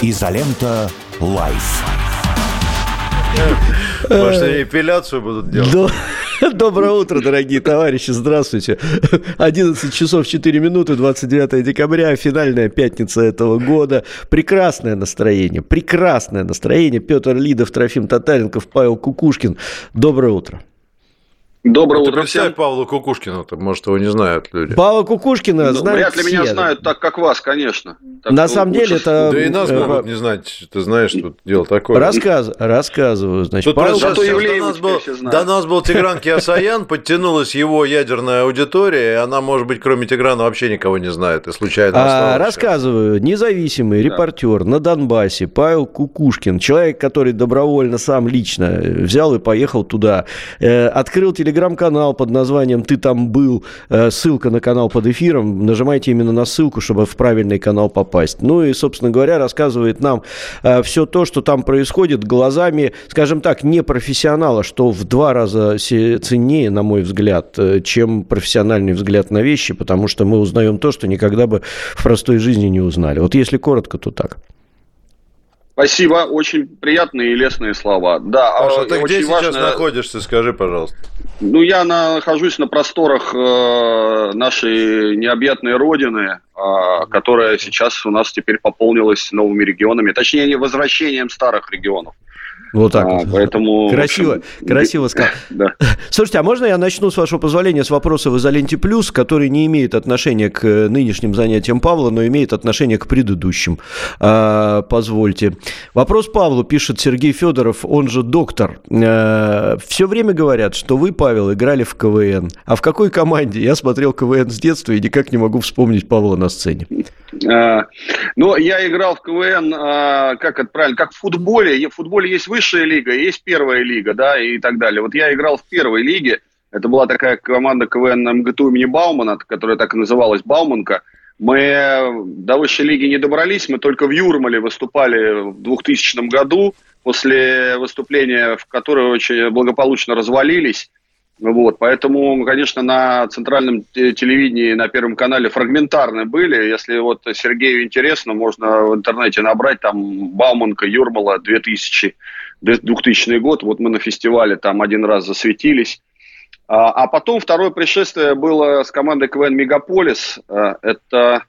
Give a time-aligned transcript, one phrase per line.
[0.00, 0.88] Изолента
[1.20, 1.84] Live.
[4.08, 5.92] Может, они эпиляцию будут делать?
[6.52, 8.78] Доброе утро, дорогие товарищи, здравствуйте.
[9.38, 14.04] 11 часов 4 минуты, 29 декабря, финальная пятница этого года.
[14.30, 17.00] Прекрасное настроение, прекрасное настроение.
[17.00, 19.56] Петр Лидов, Трофим Татаренков, Павел Кукушкин.
[19.94, 20.62] Доброе утро.
[21.64, 22.52] Доброе утро всем.
[22.54, 24.74] Павла Кукушкина, может, его не знают люди.
[24.74, 26.30] Павла Кукушкина ну, знают Вряд ли все.
[26.30, 27.96] меня знают так, как вас, конечно.
[28.22, 29.30] Так На самом деле это...
[29.32, 31.98] Да и нас э, могут не знать, ты знаешь, тут дело такое.
[31.98, 33.44] Рассказ, рассказываю.
[33.44, 33.98] Значит, Тут Павел...
[33.98, 39.40] Зато до, нас был, до нас был Тигран Киасаян, подтянулась его ядерная аудитория, и она,
[39.40, 43.20] может быть, кроме Тиграна вообще никого не знает, и случайно А, рассказываю.
[43.20, 50.24] Независимый репортер на Донбассе Павел Кукушкин, человек, который добровольно сам лично взял и поехал туда,
[50.60, 56.10] э, открыл телеграм-канал под названием «Ты там был», э, ссылка на канал под эфиром, нажимайте
[56.10, 58.42] именно на ссылку, чтобы в правильный канал попасть.
[58.42, 60.22] Ну и, собственно говоря, рассказывает нам
[60.82, 66.70] все то, что там происходит глазами, скажем так, не профессионала, что в два раза ценнее,
[66.70, 71.08] на мой взгляд, э, чем профессиональный взгляд на вещи, потому что мы узнаем то, что
[71.08, 71.62] никогда бы
[71.96, 73.20] в простой жизни не узнали.
[73.20, 74.38] Вот если коротко, то так.
[75.78, 78.18] Спасибо, очень приятные и лестные слова.
[78.18, 80.96] Да, Паша, а, ты где сейчас важно- находишься, скажи, пожалуйста.
[81.38, 88.58] Ну, я нахожусь на просторах э, нашей необъятной родины, а, которая сейчас у нас теперь
[88.60, 92.16] пополнилась новыми регионами, точнее, не возвращением старых регионов.
[92.72, 93.28] Вот так А, вот.
[93.32, 93.90] Поэтому...
[93.90, 95.30] Красиво, общем, красиво сказал.
[95.50, 95.74] Да.
[96.10, 99.66] Слушайте, а можно я начну, с вашего позволения, с вопроса в «Изоленте плюс», который не
[99.66, 103.78] имеет отношения к э, нынешним занятиям Павла, но имеет отношение к предыдущим.
[104.20, 105.54] А, позвольте.
[105.94, 108.80] Вопрос Павлу, пишет Сергей Федоров, он же доктор.
[108.88, 112.48] все время говорят, что вы, Павел, играли в КВН.
[112.64, 113.60] А в какой команде?
[113.60, 116.86] Я смотрел КВН с детства и никак не могу вспомнить Павла на сцене.
[117.46, 117.86] А,
[118.36, 121.88] Ну, я играл в КВН, а, как это правильно, как в футболе.
[121.88, 125.00] В футболе есть высшая лига, есть первая лига, да, и так далее.
[125.00, 126.40] Вот я играл в первой лиге.
[126.72, 131.02] Это была такая команда КВН МГТУ имени Баумана, которая так и называлась Бауманка.
[131.38, 136.74] Мы до высшей лиги не добрались, мы только в Юрмале выступали в 2000 году,
[137.04, 140.90] после выступления, в которое очень благополучно развалились.
[141.40, 146.68] Вот, поэтому, конечно, на центральном те- телевидении, на Первом канале фрагментарно были.
[146.68, 152.16] Если вот Сергею интересно, можно в интернете набрать там Бауманка, Юрмала, 2000,
[152.60, 153.62] 2000 год.
[153.62, 156.00] Вот мы на фестивале там один раз засветились.
[156.66, 160.40] А, а потом второе пришествие было с командой КВН «Мегаполис».
[160.48, 161.44] А, Это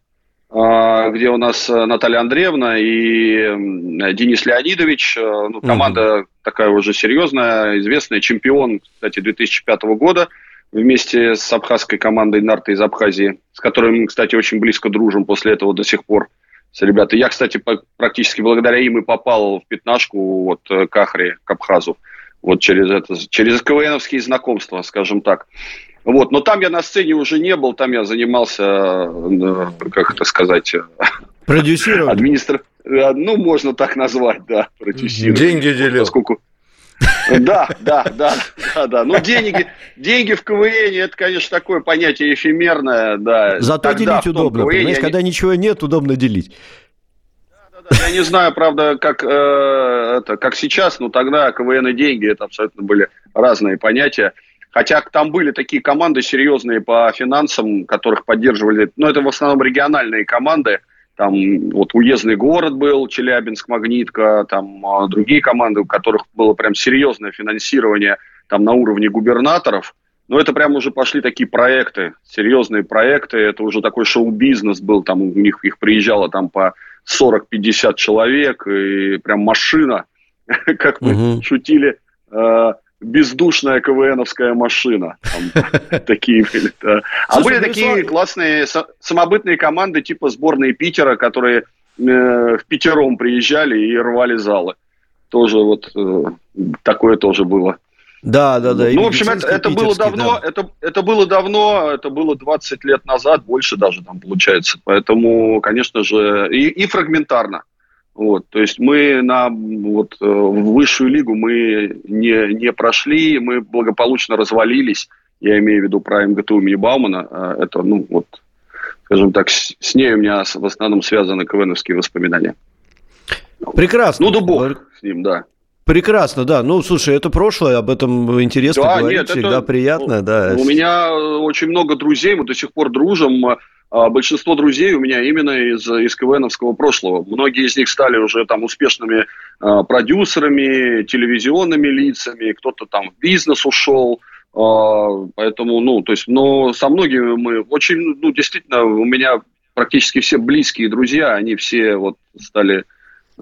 [0.51, 5.17] а, где у нас э, Наталья Андреевна и Денис Леонидович.
[5.17, 10.27] Э, Ну, команда такая уже серьезная, известная, чемпион, кстати, 2005 года
[10.71, 15.53] вместе с абхазской командой «Нарта» из Абхазии, с которой мы, кстати, очень близко дружим после
[15.53, 16.29] этого до сих пор
[16.71, 17.19] с ребятами.
[17.19, 21.51] Я, кстати, по- практически благодаря им и попал в пятнашку вот, э, к Ахре, к
[21.51, 21.97] Абхазу.
[22.41, 25.47] Вот через это, через КВНовские знакомства, скажем так.
[26.05, 30.23] Вот, но там я на сцене уже не был, там я занимался, э, как это
[30.23, 30.81] сказать, э,
[31.45, 32.11] Продюсировали?
[32.11, 32.63] администр...
[32.85, 35.35] Ну, можно так назвать, да, продюсирование.
[35.51, 36.03] Деньги делил.
[36.03, 36.39] Поскольку...
[37.39, 38.33] Да, да, да,
[38.75, 39.03] да, да.
[39.05, 43.59] Ну, деньги, деньги в КВН, это, конечно, такое понятие эфемерное, да.
[43.61, 44.97] Зато Тогда, делить удобно, КВН, понимаешь?
[44.97, 46.51] не- Когда ничего нет, удобно делить.
[47.91, 52.43] Я не знаю, правда, как, э, это, как сейчас, но тогда КВН и деньги это
[52.45, 54.33] абсолютно были разные понятия.
[54.71, 58.91] Хотя там были такие команды серьезные по финансам, которых поддерживали.
[58.97, 60.79] Но это в основном региональные команды.
[61.19, 61.33] Там
[61.71, 67.33] вот уездный город был, Челябинск, Магнитка, там а, другие команды, у которых было прям серьезное
[67.33, 68.15] финансирование
[68.47, 69.95] там на уровне губернаторов.
[70.29, 73.37] Но это прям уже пошли такие проекты, серьезные проекты.
[73.37, 75.03] Это уже такой шоу-бизнес был.
[75.03, 76.73] Там у них их приезжало там по
[77.05, 80.05] 40-50 человек, и прям машина,
[80.47, 81.99] как мы шутили,
[82.31, 85.17] э, бездушная КВНовская машина.
[85.21, 87.01] Там такие были, да.
[87.27, 91.63] А Слушай, были ну, такие классные са- самобытные команды, типа сборной Питера, которые э,
[91.97, 94.75] в пятером приезжали и рвали залы.
[95.29, 96.23] Тоже вот э,
[96.83, 97.77] такое тоже было.
[98.21, 98.89] Да, да, да.
[98.91, 100.47] ну, в общем, это, это было давно, да.
[100.47, 104.77] это, это было давно, это было 20 лет назад, больше даже там получается.
[104.83, 107.63] Поэтому, конечно же, и, и фрагментарно.
[108.19, 113.61] Вот, то есть мы на вот, э, в высшую лигу мы не, не прошли, мы
[113.61, 115.07] благополучно развалились.
[115.39, 117.25] Я имею в виду про МГТУ имени Баумана.
[117.31, 118.25] А Это, ну, вот,
[119.05, 122.55] скажем так, с, с ней у меня в основном связаны КВНовские воспоминания.
[123.73, 124.25] Прекрасно.
[124.25, 125.45] Ну, да бог с ним, да.
[125.89, 126.61] Прекрасно, да.
[126.61, 130.53] Ну, слушай, это прошлое, об этом интересно да, говорить, нет, всегда это, приятно, да.
[130.55, 133.43] У меня очень много друзей, мы до сих пор дружим.
[133.89, 137.25] А большинство друзей у меня именно из, из КВНовского прошлого.
[137.27, 143.65] Многие из них стали уже там успешными э, продюсерами, телевизионными лицами, кто-то там в бизнес
[143.65, 144.19] ушел.
[144.53, 149.41] Э, поэтому, ну, то есть, но со многими мы очень, ну, действительно, у меня
[149.73, 152.83] практически все близкие друзья, они все вот стали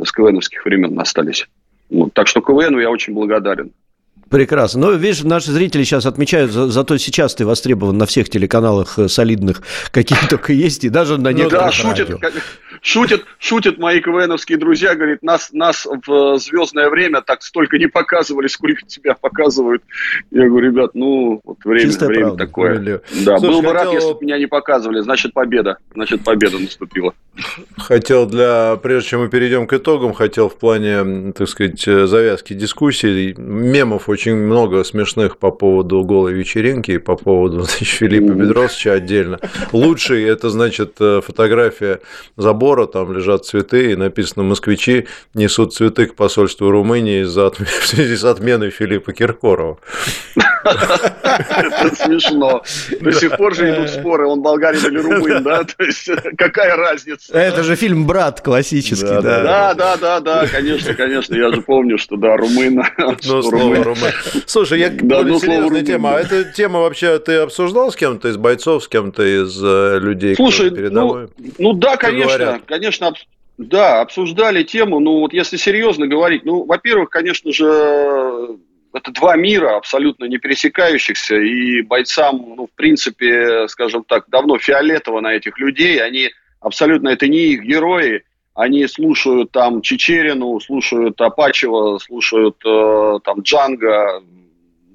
[0.01, 1.45] с КВНовских времен остались.
[1.89, 3.71] Вот, так что КВНу я очень благодарен.
[4.29, 4.81] Прекрасно.
[4.81, 9.07] Ну, видишь, наши зрители сейчас отмечают, за, зато сейчас ты востребован на всех телеканалах э,
[9.07, 9.61] солидных,
[9.91, 12.09] какие только есть, и даже на некоторых ну, да, шутят,
[12.87, 18.47] шутят, шутят мои КВНовские друзья, говорит, нас, нас в звездное время так столько не показывали,
[18.47, 19.83] сколько тебя показывают.
[20.31, 22.79] Я говорю, ребят, ну, вот время, время правда, такое.
[23.25, 23.73] Да, Слушай, был бы хотел...
[23.73, 27.13] рад, если бы меня не показывали, значит, победа, значит, победа наступила.
[27.77, 33.35] Хотел для, прежде чем мы перейдем к итогам, хотел в плане, так сказать, завязки дискуссии,
[33.37, 39.39] мемов очень много смешных по поводу голой вечеринки и по поводу значит, Филиппа Бедросовича отдельно.
[39.73, 41.99] Лучший– это, значит, фотография
[42.37, 48.15] забора забора, там лежат цветы, и написано «Москвичи несут цветы к посольству Румынии в связи
[48.15, 49.77] с отменой Филиппа Киркорова».
[50.35, 52.63] Это смешно.
[52.99, 55.63] До сих пор же идут споры, он болгарин или румын, да?
[55.63, 57.37] То есть какая разница?
[57.37, 59.43] Это же фильм «Брат» классический, да.
[59.43, 61.35] Да, да, да, да, конечно, конечно.
[61.35, 62.83] Я же помню, что да, румын.
[63.27, 64.11] Ну, слово румын.
[64.45, 66.15] Слушай, я более серьезная тема.
[66.15, 70.35] А эта тема вообще ты обсуждал с кем-то из бойцов, с кем-то из э, людей,
[70.35, 71.27] Слушай, ну,
[71.57, 73.13] ну да, конечно конечно,
[73.57, 74.99] да, обсуждали тему.
[74.99, 78.57] Ну, вот если серьезно говорить, ну, во-первых, конечно же,
[78.93, 85.21] это два мира абсолютно не пересекающихся, и бойцам, ну, в принципе, скажем так, давно фиолетово
[85.21, 88.23] на этих людей, они абсолютно, это не их герои,
[88.53, 94.23] они слушают там Чечерину, слушают Апачева, слушают э, там Джанга,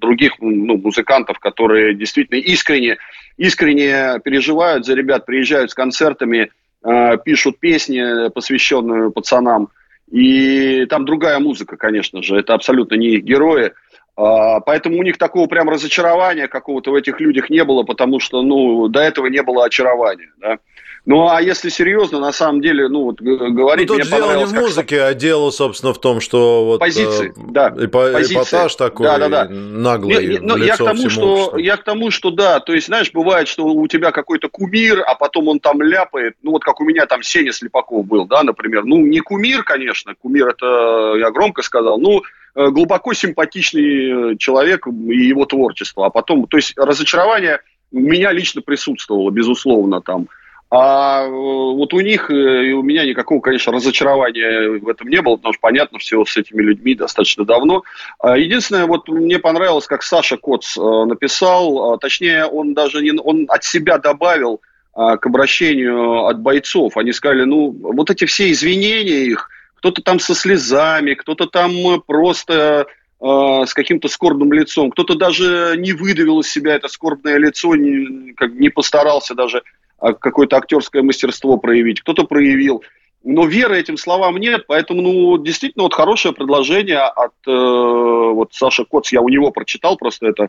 [0.02, 2.98] других ну, музыкантов, которые действительно искренне,
[3.36, 6.50] искренне переживают за ребят, приезжают с концертами,
[6.84, 9.68] Э, пишут песни, посвященные пацанам.
[10.10, 13.72] И там другая музыка, конечно же, это абсолютно не их герои.
[14.14, 18.42] А, поэтому у них такого прям разочарования какого-то в этих людях не было, потому что,
[18.42, 20.58] ну, до этого не было очарования, да.
[21.04, 23.88] Ну, а если серьезно, на самом деле, ну, вот говорить...
[23.88, 25.08] Ну, тут дело не в музыке, как...
[25.08, 26.78] а дело, собственно, в том, что вот...
[26.78, 27.70] Позиции, э, да.
[27.70, 28.36] Эпо- позиции.
[28.36, 29.48] Эпатаж такой да, да, да.
[29.48, 32.86] наглый, не, не, ну, я к тому, что, Я к тому, что, да, то есть,
[32.86, 36.80] знаешь, бывает, что у тебя какой-то кумир, а потом он там ляпает, ну, вот как
[36.80, 38.84] у меня там Сеня Слепаков был, да, например.
[38.84, 42.22] Ну, не кумир, конечно, кумир это я громко сказал, ну,
[42.54, 47.60] глубоко симпатичный человек и его творчество, а потом, то есть разочарование
[47.90, 50.28] у меня лично присутствовало, безусловно, там,
[50.74, 55.20] а э, вот у них э, и у меня никакого, конечно, разочарования в этом не
[55.20, 57.82] было, потому что понятно все с этими людьми достаточно давно.
[58.18, 63.12] А единственное, вот мне понравилось, как Саша Коц э, написал, а, точнее, он даже не,
[63.12, 64.62] он от себя добавил
[64.94, 66.96] а, к обращению от бойцов.
[66.96, 72.86] Они сказали, ну, вот эти все извинения их, кто-то там со слезами, кто-то там просто
[73.20, 78.50] с каким-то скорбным лицом, кто-то даже не выдавил из себя это скорбное лицо, не, как,
[78.54, 79.62] не постарался даже
[80.02, 82.82] какое-то актерское мастерство проявить, кто-то проявил.
[83.24, 88.84] Но веры этим словам нет, поэтому, ну, действительно, вот хорошее предложение от э, вот Саши
[88.84, 90.48] Коц, я у него прочитал просто это.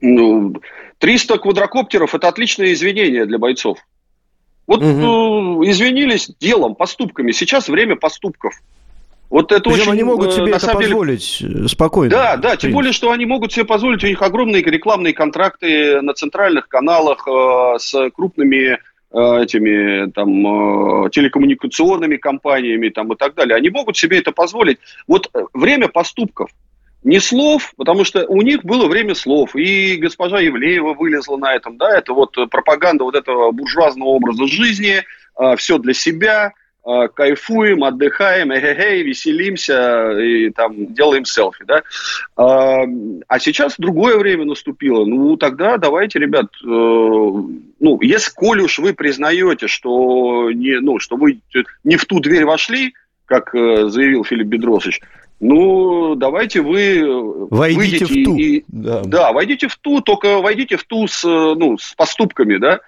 [0.00, 0.54] Ну,
[0.98, 3.78] 300 квадрокоптеров– это отличное извинение для бойцов.
[4.66, 5.64] Вот угу.
[5.64, 7.32] э, извинились делом, поступками.
[7.32, 8.54] Сейчас время поступков.
[9.30, 11.64] Вот это Причем очень, они могут э, себе это позволить деле...
[11.64, 12.10] Э, спокойно.
[12.10, 16.14] Да, да, тем более, что они могут себе позволить, у них огромные рекламные контракты на
[16.14, 18.78] центральных каналах э, с крупными э,
[19.12, 23.56] этими там э, телекоммуникационными компаниями там и так далее.
[23.56, 24.78] Они могут себе это позволить.
[25.06, 26.50] Вот э, время поступков,
[27.04, 31.76] не слов, потому что у них было время слов, и госпожа Евлеева вылезла на этом,
[31.76, 35.02] да, это вот пропаганда вот этого буржуазного образа жизни,
[35.38, 36.54] э, все для себя–
[37.14, 41.82] кайфуем, отдыхаем, эй, веселимся и там делаем селфи, да.
[42.36, 42.84] А,
[43.26, 45.04] а сейчас другое время наступило.
[45.04, 51.16] Ну, тогда давайте, ребят, э, ну, если, коли уж вы признаете, что, не, ну, что
[51.16, 51.40] вы
[51.84, 52.94] не в ту дверь вошли,
[53.26, 55.00] как э, заявил Филипп Бедросович,
[55.40, 58.36] ну, давайте вы войдите в ту.
[58.36, 59.02] И, да.
[59.04, 62.80] да, войдите в ту, только войдите в ту с, ну, с поступками, да.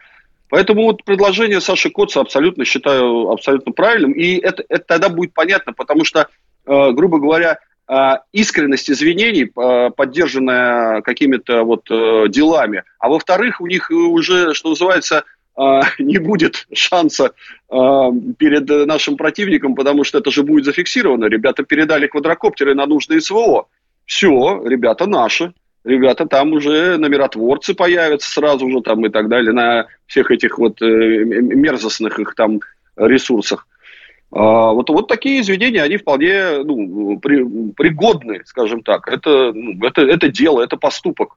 [0.50, 4.12] Поэтому вот предложение Саши Коца абсолютно считаю абсолютно правильным.
[4.12, 6.28] И это, это тогда будет понятно, потому что,
[6.66, 7.95] э, грубо говоря, э,
[8.33, 15.25] искренность извинений, э, поддержанная какими-то вот э, делами, а во-вторых, у них уже, что называется,
[15.57, 17.33] э, не будет шанса
[17.69, 21.26] а, перед нашим противником, потому что это же будет зафиксировано.
[21.26, 23.69] Ребята передали квадрокоптеры на нужные СВО.
[24.04, 25.52] Все, ребята наши.
[25.84, 30.58] Ребята там уже на миротворцы появятся сразу же там и так далее, на всех этих
[30.58, 32.60] вот э, мерзостных их там
[32.96, 33.66] ресурсах.
[34.32, 39.08] А, вот, вот такие изведения, они вполне ну, при, пригодны, скажем так.
[39.08, 41.37] Это, ну, это, это дело, это поступок.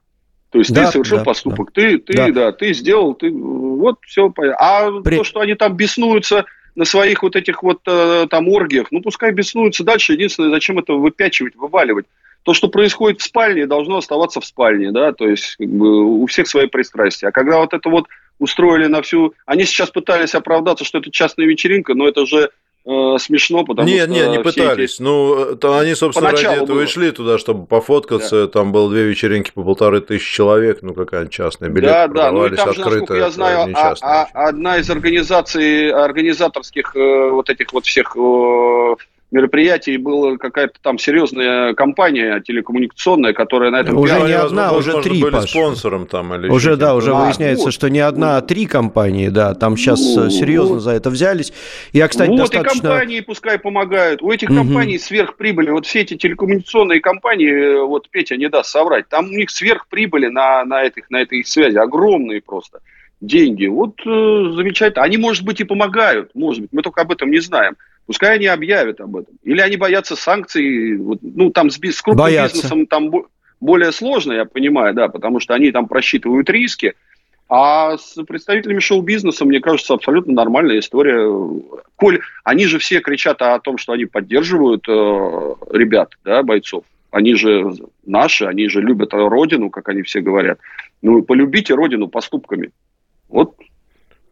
[0.50, 1.82] То есть да, ты совершил да, поступок, да.
[1.82, 2.28] ты, ты, да.
[2.28, 4.32] да, ты сделал, ты, вот все.
[4.58, 5.16] А При...
[5.16, 6.44] то, что они там беснуются
[6.76, 10.12] на своих вот этих вот э, там оргиях, ну пускай беснуются дальше.
[10.12, 12.06] Единственное, зачем это выпячивать, вываливать?
[12.44, 16.26] То, что происходит в спальне, должно оставаться в спальне, да, то есть как бы, у
[16.26, 17.28] всех свои пристрастия.
[17.28, 18.06] А когда вот это вот
[18.38, 19.34] устроили на всю...
[19.46, 22.50] Они сейчас пытались оправдаться, что это частная вечеринка, но это же
[22.84, 24.12] э, смешно, потому нет, что...
[24.12, 24.94] Нет, не пытались.
[24.94, 25.02] Эти...
[25.02, 26.84] Ну, то они, собственно, Поначалу ради этого было.
[26.84, 28.42] и шли туда, чтобы пофоткаться.
[28.42, 28.48] Да.
[28.48, 31.70] Там было две вечеринки по полторы тысячи человек, ну, какая частная.
[31.70, 36.94] Билеты да, да, ну и там же, я знаю, а, а, одна из организаций, организаторских
[36.94, 38.94] э, вот этих вот всех э,
[39.34, 43.98] мероприятий была какая-то там серьезная компания телекоммуникационная, которая на этом...
[43.98, 45.50] Уже не одна, уже три, были Паш.
[45.50, 47.74] спонсором там или Уже, да, уже а, выясняется, вот.
[47.74, 50.82] что не одна, а три компании, да, там сейчас ну, серьезно вот.
[50.82, 51.52] за это взялись.
[51.92, 52.78] Я, кстати, вот достаточно...
[52.78, 54.22] и компании пускай помогают.
[54.22, 54.58] У этих угу.
[54.58, 55.70] компаний сверхприбыли.
[55.70, 60.64] Вот все эти телекоммуникационные компании, вот Петя не даст соврать, там у них сверхприбыли на,
[60.64, 62.78] на, этих, на этой связи, огромные просто
[63.20, 63.66] деньги.
[63.66, 65.04] Вот э, замечательно.
[65.04, 67.76] Они, может быть, и помогают, может быть, мы только об этом не знаем.
[68.06, 69.34] Пускай они объявят об этом.
[69.44, 70.98] Или они боятся санкций.
[70.98, 72.56] ну, там с, с крупным боятся.
[72.56, 73.10] бизнесом там
[73.60, 76.94] более сложно, я понимаю, да, потому что они там просчитывают риски.
[77.48, 81.30] А с представителями шоу-бизнеса, мне кажется, абсолютно нормальная история.
[81.96, 84.92] Коль они же все кричат о том, что они поддерживают э,
[85.70, 86.84] ребят, да, бойцов.
[87.10, 87.72] Они же
[88.04, 90.58] наши, они же любят родину, как они все говорят.
[91.00, 92.70] Ну, полюбите родину поступками.
[93.34, 93.56] Вот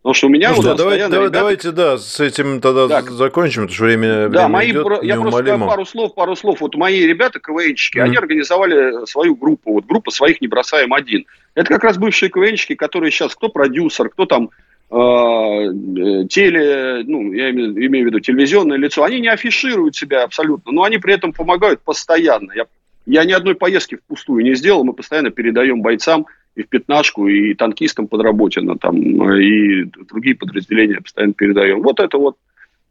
[0.03, 1.31] Потому что у меня ну, вот что, давайте, ребята...
[1.31, 3.11] давайте, да, с этим тогда так.
[3.11, 5.59] закончим, потому что время, да, время мои, идет Я неумолимо.
[5.59, 6.61] просто пару слов, пару слов.
[6.61, 8.03] Вот мои ребята, КВНщики, mm.
[8.03, 11.27] они организовали свою группу, вот группа своих не бросаем один.
[11.55, 14.51] Это как раз бывшие КВНщики, которые сейчас, кто продюсер, кто там
[14.91, 20.25] э, э, теле, ну, я имею, имею в виду телевизионное лицо, они не афишируют себя
[20.25, 22.51] абсолютно, но они при этом помогают постоянно.
[22.57, 22.67] Я,
[23.07, 27.55] я ни одной поездки впустую не сделал, мы постоянно передаем бойцам и в пятнашку, и
[27.55, 28.97] танкистам подработано, там,
[29.39, 31.83] и другие подразделения постоянно передаем.
[31.83, 32.37] Вот это вот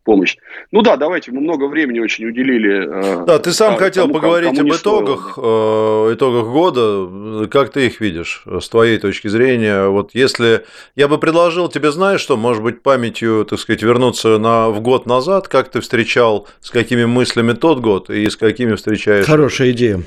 [0.04, 0.38] помощь.
[0.72, 3.22] Ну да, давайте, мы много времени очень уделили.
[3.22, 6.12] Э, да, ты сам тому, хотел поговорить об итогах, стоило, да.
[6.12, 7.48] Э, итогах года.
[7.48, 9.88] Как ты их видишь с твоей точки зрения?
[9.88, 10.64] Вот если
[10.96, 15.06] я бы предложил тебе, знаешь что, может быть, памятью, так сказать, вернуться на, в год
[15.06, 19.26] назад, как ты встречал, с какими мыслями тот год и с какими встречаешь?
[19.26, 20.02] Хорошая идея.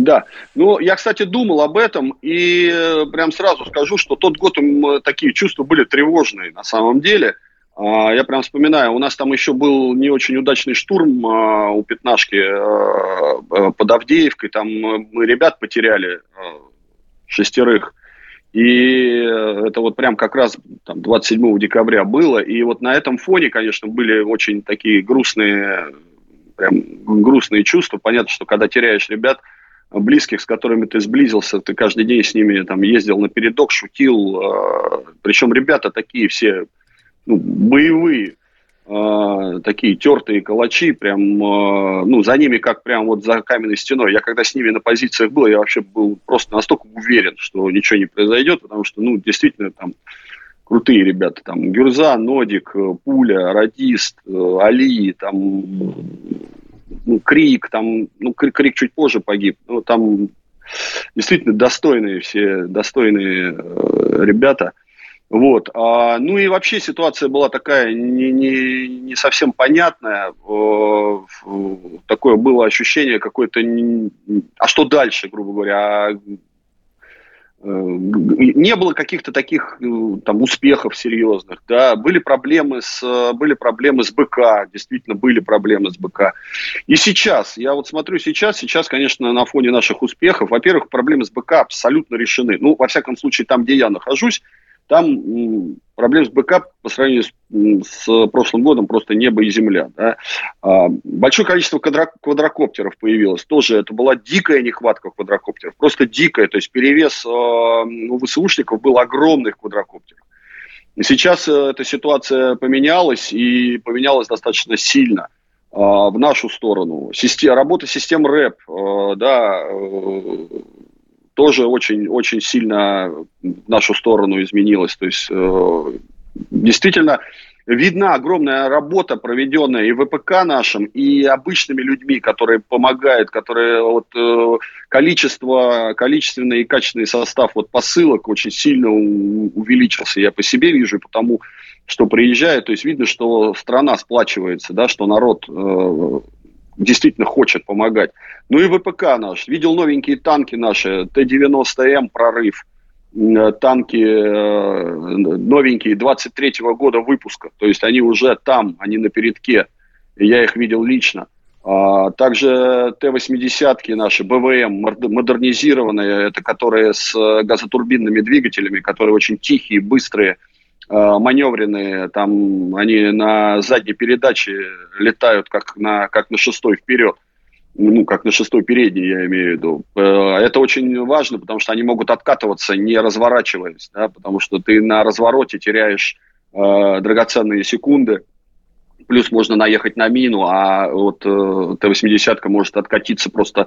[0.00, 0.24] Да.
[0.54, 4.56] Ну, я, кстати, думал об этом, и э, прям сразу скажу, что тот год
[5.04, 7.34] такие чувства были тревожные на самом деле.
[7.76, 11.82] А, я прям вспоминаю, у нас там еще был не очень удачный штурм а, у
[11.82, 16.40] Пятнашки э, под Авдеевкой, там мы ребят потеряли, э,
[17.26, 17.94] шестерых.
[18.52, 22.38] И это вот прям как раз там, 27 декабря было.
[22.38, 25.94] И вот на этом фоне, конечно, были очень такие грустные,
[26.56, 28.00] прям грустные чувства.
[28.02, 29.40] Понятно, что когда теряешь ребят,
[29.98, 34.40] близких, с которыми ты сблизился, ты каждый день с ними там ездил на передок, шутил.
[34.40, 36.66] Э, причем ребята такие все
[37.26, 38.36] ну, боевые,
[38.86, 44.12] э, такие тертые калачи, прям, э, ну, за ними как прям вот за каменной стеной.
[44.12, 47.98] Я когда с ними на позициях был, я вообще был просто настолько уверен, что ничего
[47.98, 49.94] не произойдет, потому что, ну, действительно, там
[50.62, 55.64] крутые ребята, там, Гюрза, Нодик, Пуля, Радист, Али, там,
[57.06, 60.28] ну, Крик, там, ну, Крик чуть позже погиб, но там
[61.14, 64.72] действительно достойные все, достойные э, ребята.
[65.28, 65.70] Вот.
[65.74, 70.32] А, ну и вообще ситуация была такая не, не, не совсем понятная.
[70.48, 71.18] Э,
[72.06, 73.60] такое было ощущение какое-то...
[74.58, 76.08] А что дальше, грубо говоря?
[76.08, 76.20] А
[77.62, 79.84] не было каких-то таких э,
[80.24, 85.98] там успехов серьезных, да, были проблемы с были проблемы с БК, действительно были проблемы с
[85.98, 86.32] БК.
[86.86, 91.30] И сейчас, я вот смотрю сейчас, сейчас, конечно, на фоне наших успехов, во-первых, проблемы с
[91.30, 92.56] БК абсолютно решены.
[92.58, 94.40] Ну, во всяком случае, там, где я нахожусь,
[94.86, 99.90] там проблем с БК по сравнению с, с прошлым годом просто небо и земля.
[99.96, 100.16] Да.
[100.62, 103.44] А, большое количество квадро, квадрокоптеров появилось.
[103.44, 105.76] Тоже это была дикая нехватка квадрокоптеров.
[105.76, 106.48] Просто дикая.
[106.48, 110.22] То есть перевес э, у ВСУшников был огромных квадрокоптеров.
[111.02, 115.28] Сейчас э, эта ситуация поменялась и поменялась достаточно сильно
[115.70, 117.10] э, в нашу сторону.
[117.44, 120.46] Работа систем РЭП, э, да, э,
[121.34, 124.96] тоже очень, очень сильно в нашу сторону изменилось.
[124.96, 125.30] То есть
[126.50, 127.20] действительно
[127.66, 134.58] видна огромная работа, проведенная и ВПК нашим, и обычными людьми, которые помогают, которые вот э,
[134.88, 140.20] количество, количественный и качественный состав вот посылок очень сильно увеличился.
[140.20, 141.40] Я по себе вижу, потому
[141.86, 146.20] что приезжают, то есть видно, что страна сплачивается, да, что народ э,
[146.76, 148.10] действительно хочет помогать.
[148.48, 149.48] Ну и ВПК наш.
[149.48, 152.64] Видел новенькие танки наши, Т-90М, прорыв.
[153.14, 157.50] Э, танки э, новенькие 23 года выпуска.
[157.58, 159.66] То есть они уже там, они на передке.
[160.16, 161.26] Я их видел лично.
[161.62, 164.80] А также Т-80 наши, БВМ,
[165.12, 167.12] модернизированные, это которые с
[167.42, 170.49] газотурбинными двигателями, которые очень тихие, быстрые, э,
[170.90, 172.08] маневренные.
[172.08, 174.52] Там они на задней передаче
[174.98, 177.14] летают, как на, как на шестой вперед
[177.74, 179.84] ну, как на шестой передней, я имею в виду.
[179.94, 184.80] Э, это очень важно, потому что они могут откатываться, не разворачиваясь, да, потому что ты
[184.80, 186.16] на развороте теряешь
[186.52, 188.24] э, драгоценные секунды,
[189.06, 193.66] плюс можно наехать на мину, а вот э, Т-80 может откатиться просто э,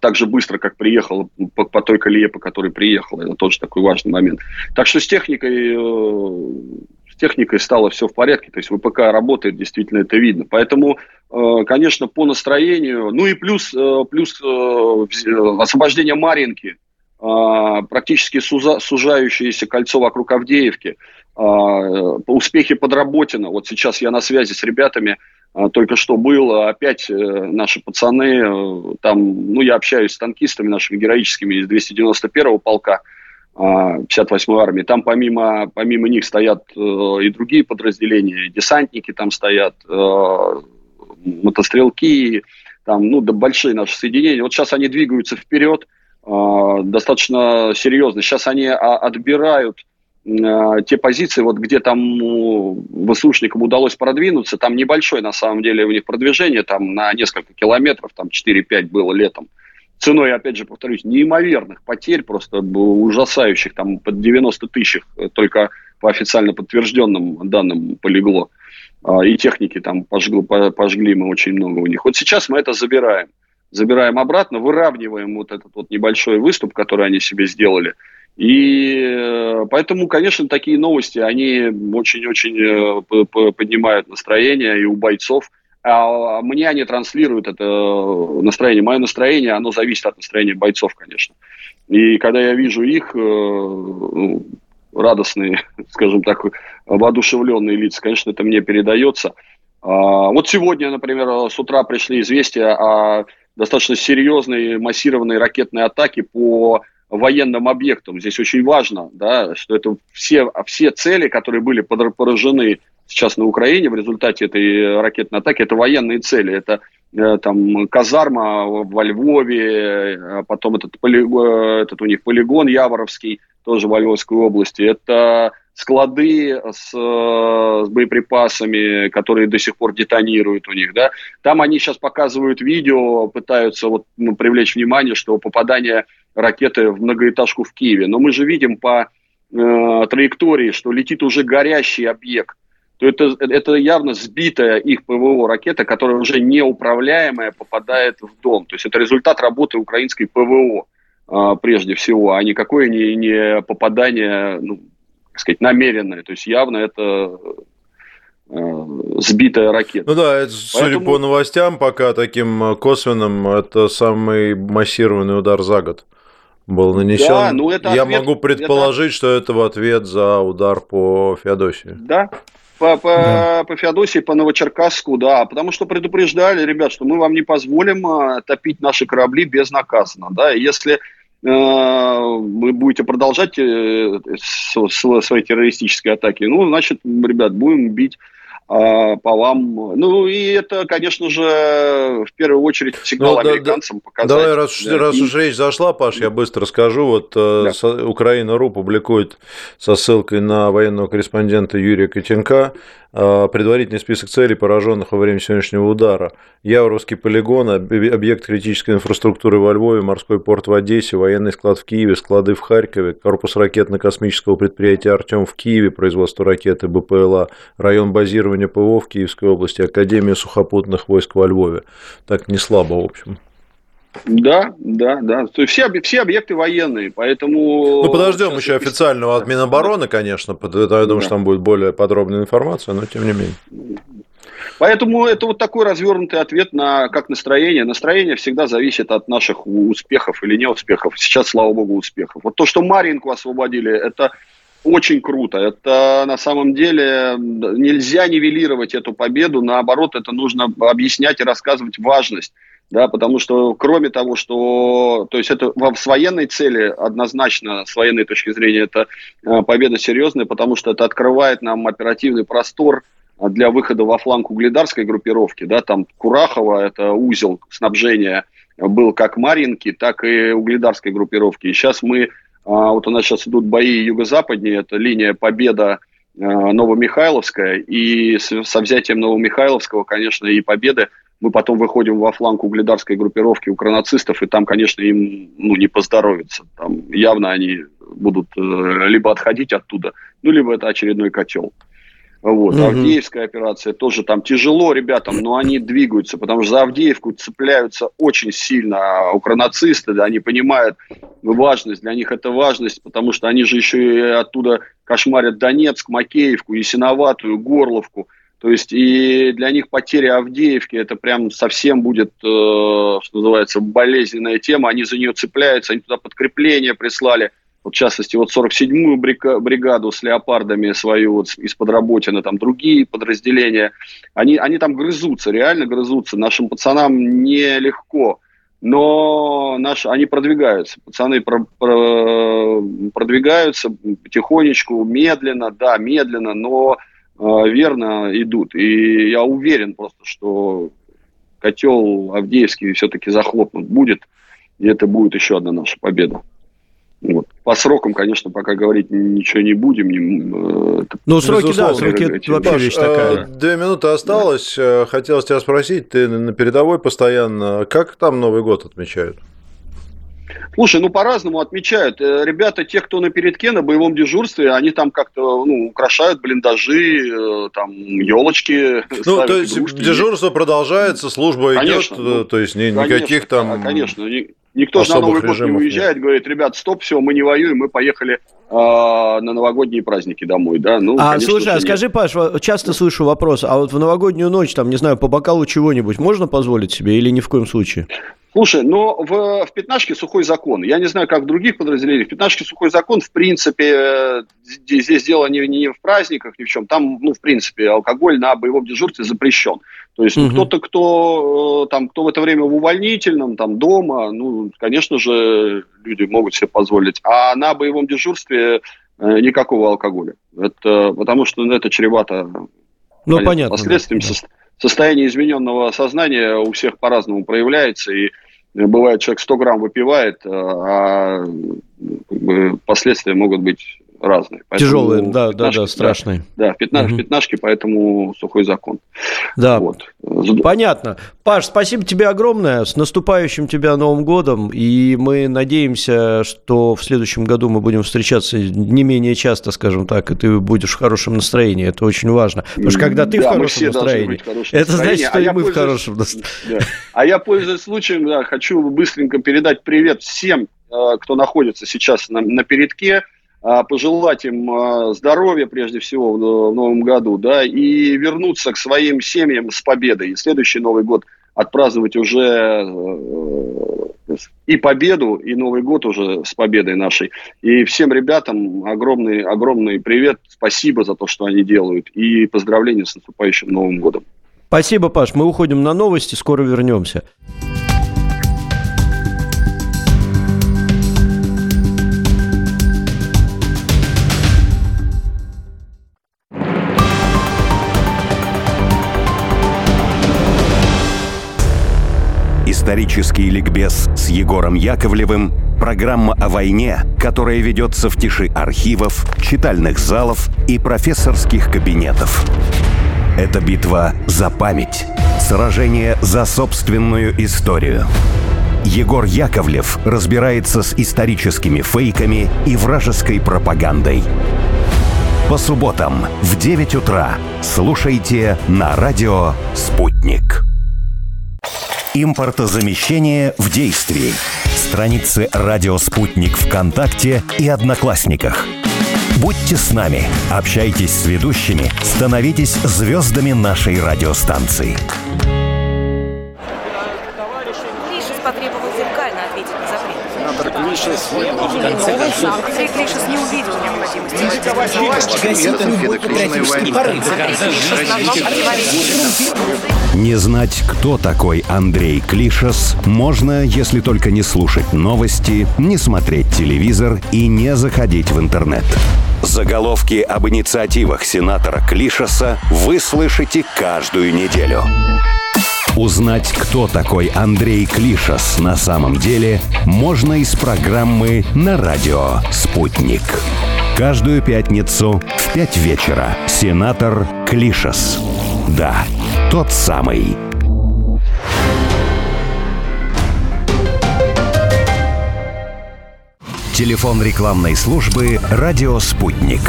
[0.00, 3.20] так же быстро, как приехал по, по той колее, по которой приехал.
[3.20, 4.40] Это тоже такой важный момент.
[4.74, 9.98] Так что с техникой э, техникой стало все в порядке, то есть ВПК работает, действительно
[9.98, 10.46] это видно.
[10.48, 10.98] Поэтому,
[11.30, 14.40] э, конечно, по настроению, ну и плюс, э, плюс
[15.60, 16.76] освобождение Маринки,
[17.20, 20.94] практически сужающееся кольцо вокруг Авдеевки,
[21.34, 23.48] успехи подработина.
[23.48, 25.16] Вот сейчас я на связи с ребятами,
[25.72, 31.68] только что был, опять наши пацаны, там, ну, я общаюсь с танкистами нашими героическими из
[31.68, 33.00] 291-го полка,
[33.58, 34.82] 58-й а, армии.
[34.82, 40.60] Там помимо, помимо них стоят э, и другие подразделения, десантники там стоят, э,
[41.24, 42.42] мотострелки,
[42.84, 44.42] там, ну, да, большие наши соединения.
[44.42, 45.86] Вот сейчас они двигаются вперед
[46.24, 46.30] э,
[46.84, 48.22] достаточно серьезно.
[48.22, 49.87] Сейчас они а, отбирают э,
[50.86, 51.98] те позиции, вот где там
[53.12, 58.10] ВСУшникам удалось продвинуться, там небольшое на самом деле у них продвижение, там на несколько километров,
[58.14, 59.48] там 4-5 было летом
[59.98, 65.00] ценой, опять же, повторюсь, неимоверных потерь, просто ужасающих, там под 90 тысяч
[65.32, 65.70] только
[66.00, 68.50] по официально подтвержденным данным полегло.
[69.04, 72.04] А, и техники там пожгли, пожгли мы очень много у них.
[72.04, 73.28] Вот сейчас мы это забираем.
[73.70, 77.94] Забираем обратно, выравниваем вот этот вот небольшой выступ, который они себе сделали.
[78.38, 85.50] И э, поэтому, конечно, такие новости, они очень-очень э, поднимают настроение и у бойцов,
[85.82, 87.64] а мне они транслируют это
[88.40, 88.84] настроение.
[88.84, 91.34] Мое настроение, оно зависит от настроения бойцов, конечно.
[91.88, 94.46] И когда я вижу их, э, ну,
[94.94, 96.44] радостные, скажем так,
[96.86, 99.32] воодушевленные лица, конечно, это мне передается.
[99.82, 103.24] А, вот сегодня, например, с утра пришли известия о
[103.56, 108.20] достаточно серьезной массированной ракетной атаке по военным объектам.
[108.20, 113.88] Здесь очень важно, да, что это все, все цели, которые были поражены сейчас на Украине
[113.88, 116.54] в результате этой ракетной атаки, это военные цели.
[116.54, 116.80] Это
[117.16, 123.40] э, там казарма во Львове, а потом этот, поли, э, этот у них полигон Яворовский,
[123.64, 124.82] тоже в Львовской области.
[124.82, 131.10] Это склады с, с боеприпасами, которые до сих пор детонируют у них, да.
[131.42, 136.04] Там они сейчас показывают видео, пытаются вот, ну, привлечь внимание, что попадание
[136.40, 138.06] ракеты в многоэтажку в Киеве.
[138.06, 139.08] Но мы же видим по
[139.52, 142.56] э, траектории, что летит уже горящий объект
[142.98, 148.66] то это, это явно сбитая их ПВО ракета, которая уже неуправляемая попадает в дом.
[148.66, 150.86] То есть это результат работы украинской ПВО
[151.28, 154.80] а, прежде всего, а никакое не, не попадание, ну,
[155.30, 156.24] так сказать, намеренное.
[156.24, 157.38] То есть явно это
[158.50, 158.86] а,
[159.18, 160.10] сбитая ракета.
[160.10, 160.90] Ну да, это, Поэтому...
[160.90, 166.04] судя по новостям, пока таким косвенным, это самый массированный удар за год
[166.68, 167.28] был нанесен.
[167.28, 169.16] Да, ну это Я ответ, могу предположить, это...
[169.16, 171.96] что это в ответ за удар по Феодосии.
[171.98, 172.30] Да,
[172.78, 173.64] по, по, да.
[173.64, 178.40] по Феодосии, по Новочеркасску, да, потому что предупреждали, ребят, что мы вам не позволим а,
[178.42, 180.98] топить наши корабли безнаказанно, да, и если э,
[181.42, 188.18] вы будете продолжать э, свои террористические атаки, ну, значит, ребят, будем бить
[188.68, 189.74] а, по вам.
[189.98, 194.28] Ну и это, конечно же, в первую очередь сигнал ну, американцам да, показать.
[194.28, 195.22] Давай, раз, да, раз и...
[195.22, 197.06] уж речь зашла, Паш, я быстро скажу.
[197.06, 198.04] Вот э, да.
[198.04, 199.38] Украина.ру публикует
[199.78, 202.74] со ссылкой на военного корреспондента Юрия Котенка
[203.10, 206.32] а, предварительный список целей, пораженных во время сегодняшнего удара.
[206.62, 212.16] Яворовский полигон, объект критической инфраструктуры во Львове, морской порт в Одессе, военный склад в Киеве,
[212.16, 219.00] склады в Харькове, корпус ракетно-космического предприятия «Артем» в Киеве, производство ракеты БПЛА, район базирования ПВО
[219.00, 221.82] в Киевской области, Академия сухопутных войск во Львове.
[222.26, 223.38] Так не слабо, в общем.
[224.24, 225.46] Да, да, да.
[225.46, 228.02] То есть все, все объекты военные, поэтому...
[228.02, 230.56] Ну, подождем еще официального от Минобороны, конечно.
[230.60, 231.20] Я думаю, да.
[231.20, 233.54] что там будет более подробная информация, но тем не менее.
[234.78, 237.84] Поэтому это вот такой развернутый ответ на как настроение.
[237.84, 241.18] Настроение всегда зависит от наших успехов или неуспехов.
[241.18, 242.42] Сейчас, слава богу, успехов.
[242.44, 244.32] Вот то, что Маринку освободили, это
[244.84, 245.58] очень круто.
[245.58, 249.62] Это на самом деле нельзя нивелировать эту победу.
[249.62, 252.52] Наоборот, это нужно объяснять и рассказывать важность.
[252.90, 258.24] Да, потому что кроме того, что, то есть это с военной цели однозначно, с военной
[258.24, 259.08] точки зрения, это
[259.44, 263.02] э, победа серьезная, потому что это открывает нам оперативный простор
[263.38, 268.44] для выхода во фланг угледарской группировки, да, там Курахова, это узел снабжения,
[268.78, 271.66] был как Маринки, так и угледарской группировки.
[271.66, 272.30] И сейчас мы,
[272.68, 276.00] вот у нас сейчас идут бои юго-западнее, это линия Победа
[276.38, 281.08] а, Новомихайловская, и со взятием Новомихайловского, конечно, и Победы
[281.40, 286.64] мы потом выходим во фланг угледарской группировки укранацистов, и там, конечно, им ну, не поздоровится.
[286.76, 291.72] Там явно они будут э, либо отходить оттуда, ну, либо это очередной котел.
[292.40, 292.74] Вот.
[292.76, 292.84] Угу.
[292.84, 298.52] Авдеевская операция тоже там тяжело ребятам, но они двигаются, потому что за Авдеевку цепляются очень
[298.52, 300.96] сильно укранацисты, да, они понимают
[301.42, 306.74] важность, для них это важность, потому что они же еще и оттуда кошмарят Донецк, Макеевку,
[306.74, 308.28] Ясиноватую, Горловку.
[308.60, 314.58] То есть и для них потеря Авдеевки это прям совсем будет, э, что называется, болезненная
[314.58, 314.88] тема.
[314.90, 317.52] Они за нее цепляются, они туда подкрепление прислали
[317.88, 323.92] вот, в частности, вот 47-ю бригаду с леопардами свою вот из-под Работина, там другие подразделения,
[324.34, 326.36] они, они там грызутся, реально грызутся.
[326.36, 328.40] Нашим пацанам нелегко,
[328.82, 331.00] но наши, они продвигаются.
[331.04, 332.82] Пацаны про, про,
[333.14, 333.88] продвигаются
[334.22, 336.98] потихонечку, медленно, да, медленно, но
[337.38, 338.74] э, верно идут.
[338.74, 340.90] И я уверен просто, что
[341.58, 344.20] котел Авдеевский все-таки захлопнут будет,
[344.78, 346.42] и это будет еще одна наша победа.
[347.20, 347.46] Вот.
[347.64, 350.08] По срокам, конечно, пока говорить ничего не будем.
[350.08, 353.44] Не, э, ну, сроки, да, сроки это вообще Паш, вещь такая.
[353.44, 354.76] Э, две минуты осталось.
[354.78, 357.86] Э, хотелось тебя спросить, ты на передовой постоянно.
[357.90, 359.38] Как там Новый год отмечают?
[360.74, 362.20] Слушай, ну по-разному отмечают.
[362.20, 367.90] Ребята, те, кто на передке, на боевом дежурстве, они там как-то ну, украшают блиндажи, там
[367.90, 369.04] елочки.
[369.26, 369.96] Ну, то есть игрушки.
[369.96, 373.82] дежурство продолжается, служба конечно, идет, ну, то есть никаких конечно, там...
[373.82, 374.24] Конечно,
[374.74, 376.22] Никто же на Новый год не уезжает, нет.
[376.22, 378.38] говорит, ребят, стоп, все, мы не воюем, мы поехали
[378.70, 381.00] а, на новогодние праздники домой, да.
[381.00, 384.74] Ну, а, конечно, слушай, а скажи, Паш, часто слышу вопрос, а вот в новогоднюю ночь,
[384.74, 388.06] там, не знаю, по бокалу чего-нибудь можно позволить себе или ни в коем случае?
[388.52, 390.82] Слушай, но в, в пятнашке сухой закон.
[390.82, 392.26] Я не знаю, как в других подразделениях.
[392.26, 396.64] В пятнашке сухой закон, в принципе, э, здесь, здесь дело не, не в праздниках, ни
[396.64, 396.86] в чем.
[396.86, 399.80] Там, ну, в принципе, алкоголь на боевом дежурстве запрещен.
[400.18, 400.50] То есть угу.
[400.50, 405.84] кто-то, кто э, там, кто в это время в увольнительном, там, дома, ну, конечно же,
[406.04, 407.20] люди могут себе позволить.
[407.22, 408.80] А на боевом дежурстве
[409.20, 410.34] э, никакого алкоголя.
[410.60, 412.50] Это, потому что ну, это чревато
[413.26, 414.22] ну, понятно, последствиями.
[414.22, 418.30] Да состояние измененного сознания у всех по-разному проявляется, и
[418.74, 424.62] бывает, человек 100 грамм выпивает, а как бы, последствия могут быть разные.
[424.68, 426.42] Поэтому Тяжелые, да, да, да, страшные.
[426.56, 427.14] Да, да угу.
[427.14, 428.98] в пятнашке, поэтому сухой закон.
[429.56, 430.04] Да, вот.
[430.62, 431.16] понятно.
[431.42, 432.84] Паш, спасибо тебе огромное.
[432.84, 434.70] С наступающим тебя Новым годом.
[434.72, 440.30] И мы надеемся, что в следующем году мы будем встречаться не менее часто, скажем так,
[440.30, 441.86] и ты будешь в хорошем настроении.
[441.86, 442.64] Это очень важно.
[442.74, 444.40] Потому что когда ты да, в хорошем настроении,
[444.72, 446.48] это значит, что а и мы в хорошем настроении.
[446.68, 446.78] Да.
[447.12, 452.40] А я, пользуясь случаем, да, хочу быстренько передать привет всем, э, кто находится сейчас на,
[452.40, 453.22] на передке.
[453.60, 459.20] А, пожелать им а, здоровья прежде всего в новом году, да, и вернуться к своим
[459.20, 460.30] семьям с победой.
[460.30, 462.84] И следующий Новый год отпраздновать уже
[464.28, 467.32] э, и победу, и Новый год уже с победой нашей.
[467.62, 473.16] И всем ребятам огромный, огромный привет, спасибо за то, что они делают, и поздравления с
[473.16, 474.24] наступающим Новым годом.
[474.68, 475.34] Спасибо, Паш.
[475.34, 477.24] Мы уходим на новости, скоро вернемся.
[492.88, 500.48] Исторический ликбез с Егором Яковлевым– программа о войне, которая ведется в тиши архивов, читальных залов
[500.68, 502.46] и профессорских кабинетов.
[503.36, 505.04] Это битва за память,
[505.38, 508.06] сражение за собственную историю.
[508.86, 514.22] Егор Яковлев разбирается с историческими фейками и вражеской пропагандой.
[515.50, 520.64] По субботам в 9 утра слушайте на радио «Спутник».
[522.14, 524.32] Импортозамещение в действии.
[524.74, 528.66] Страницы «Радио Спутник» ВКонтакте и Одноклассниках.
[529.36, 534.96] Будьте с нами, общайтесь с ведущими, становитесь звездами нашей радиостанции.
[540.84, 541.50] Клишес не
[542.88, 545.46] Клишес увидел необходимости.
[545.46, 547.24] Гасит любой патриотический порыв.
[550.14, 557.20] Не знать, кто такой Андрей Клишес, можно, если только не слушать новости, не смотреть телевизор
[557.32, 558.84] и не заходить в интернет.
[559.42, 564.82] Заголовки об инициативах сенатора Клишеса вы слышите каждую неделю.
[565.98, 573.22] Узнать, кто такой Андрей Клишес на самом деле, можно из программы «На радио Спутник».
[573.96, 578.20] Каждую пятницу в 5 вечера сенатор Клишес.
[578.68, 578.94] Да,
[579.50, 580.36] тот самый.
[586.74, 589.62] Телефон рекламной службы «Радио Спутник».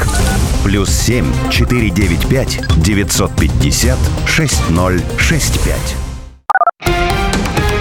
[0.64, 6.09] Плюс 7 495 950 6065.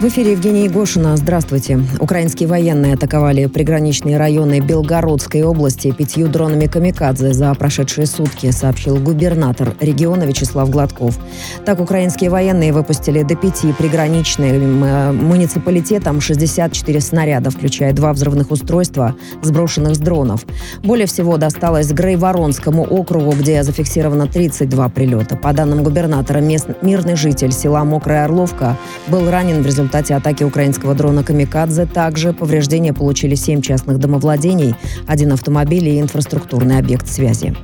[0.00, 1.16] В эфире Евгения Егошина.
[1.16, 1.80] Здравствуйте.
[2.00, 9.74] Украинские военные атаковали приграничные районы Белгородской области пятью дронами «Камикадзе» за прошедшие сутки, сообщил губернатор
[9.80, 11.16] региона Вячеслав Гладков.
[11.64, 19.14] Так, украинские военные выпустили до пяти приграничным э, муниципалитетам 64 снаряда, включая два взрывных устройства,
[19.42, 20.44] сброшенных с дронов.
[20.82, 25.36] Более всего досталось Грейворонскому округу, где зафиксировано 32 прилета.
[25.36, 28.76] По данным губернатора, мест, мирный житель села Мокрая Орловка
[29.06, 34.74] был ранен в результате результате атаки украинского дрона «Камикадзе» также повреждения получили семь частных домовладений,
[35.06, 37.54] один автомобиль и инфраструктурный объект связи.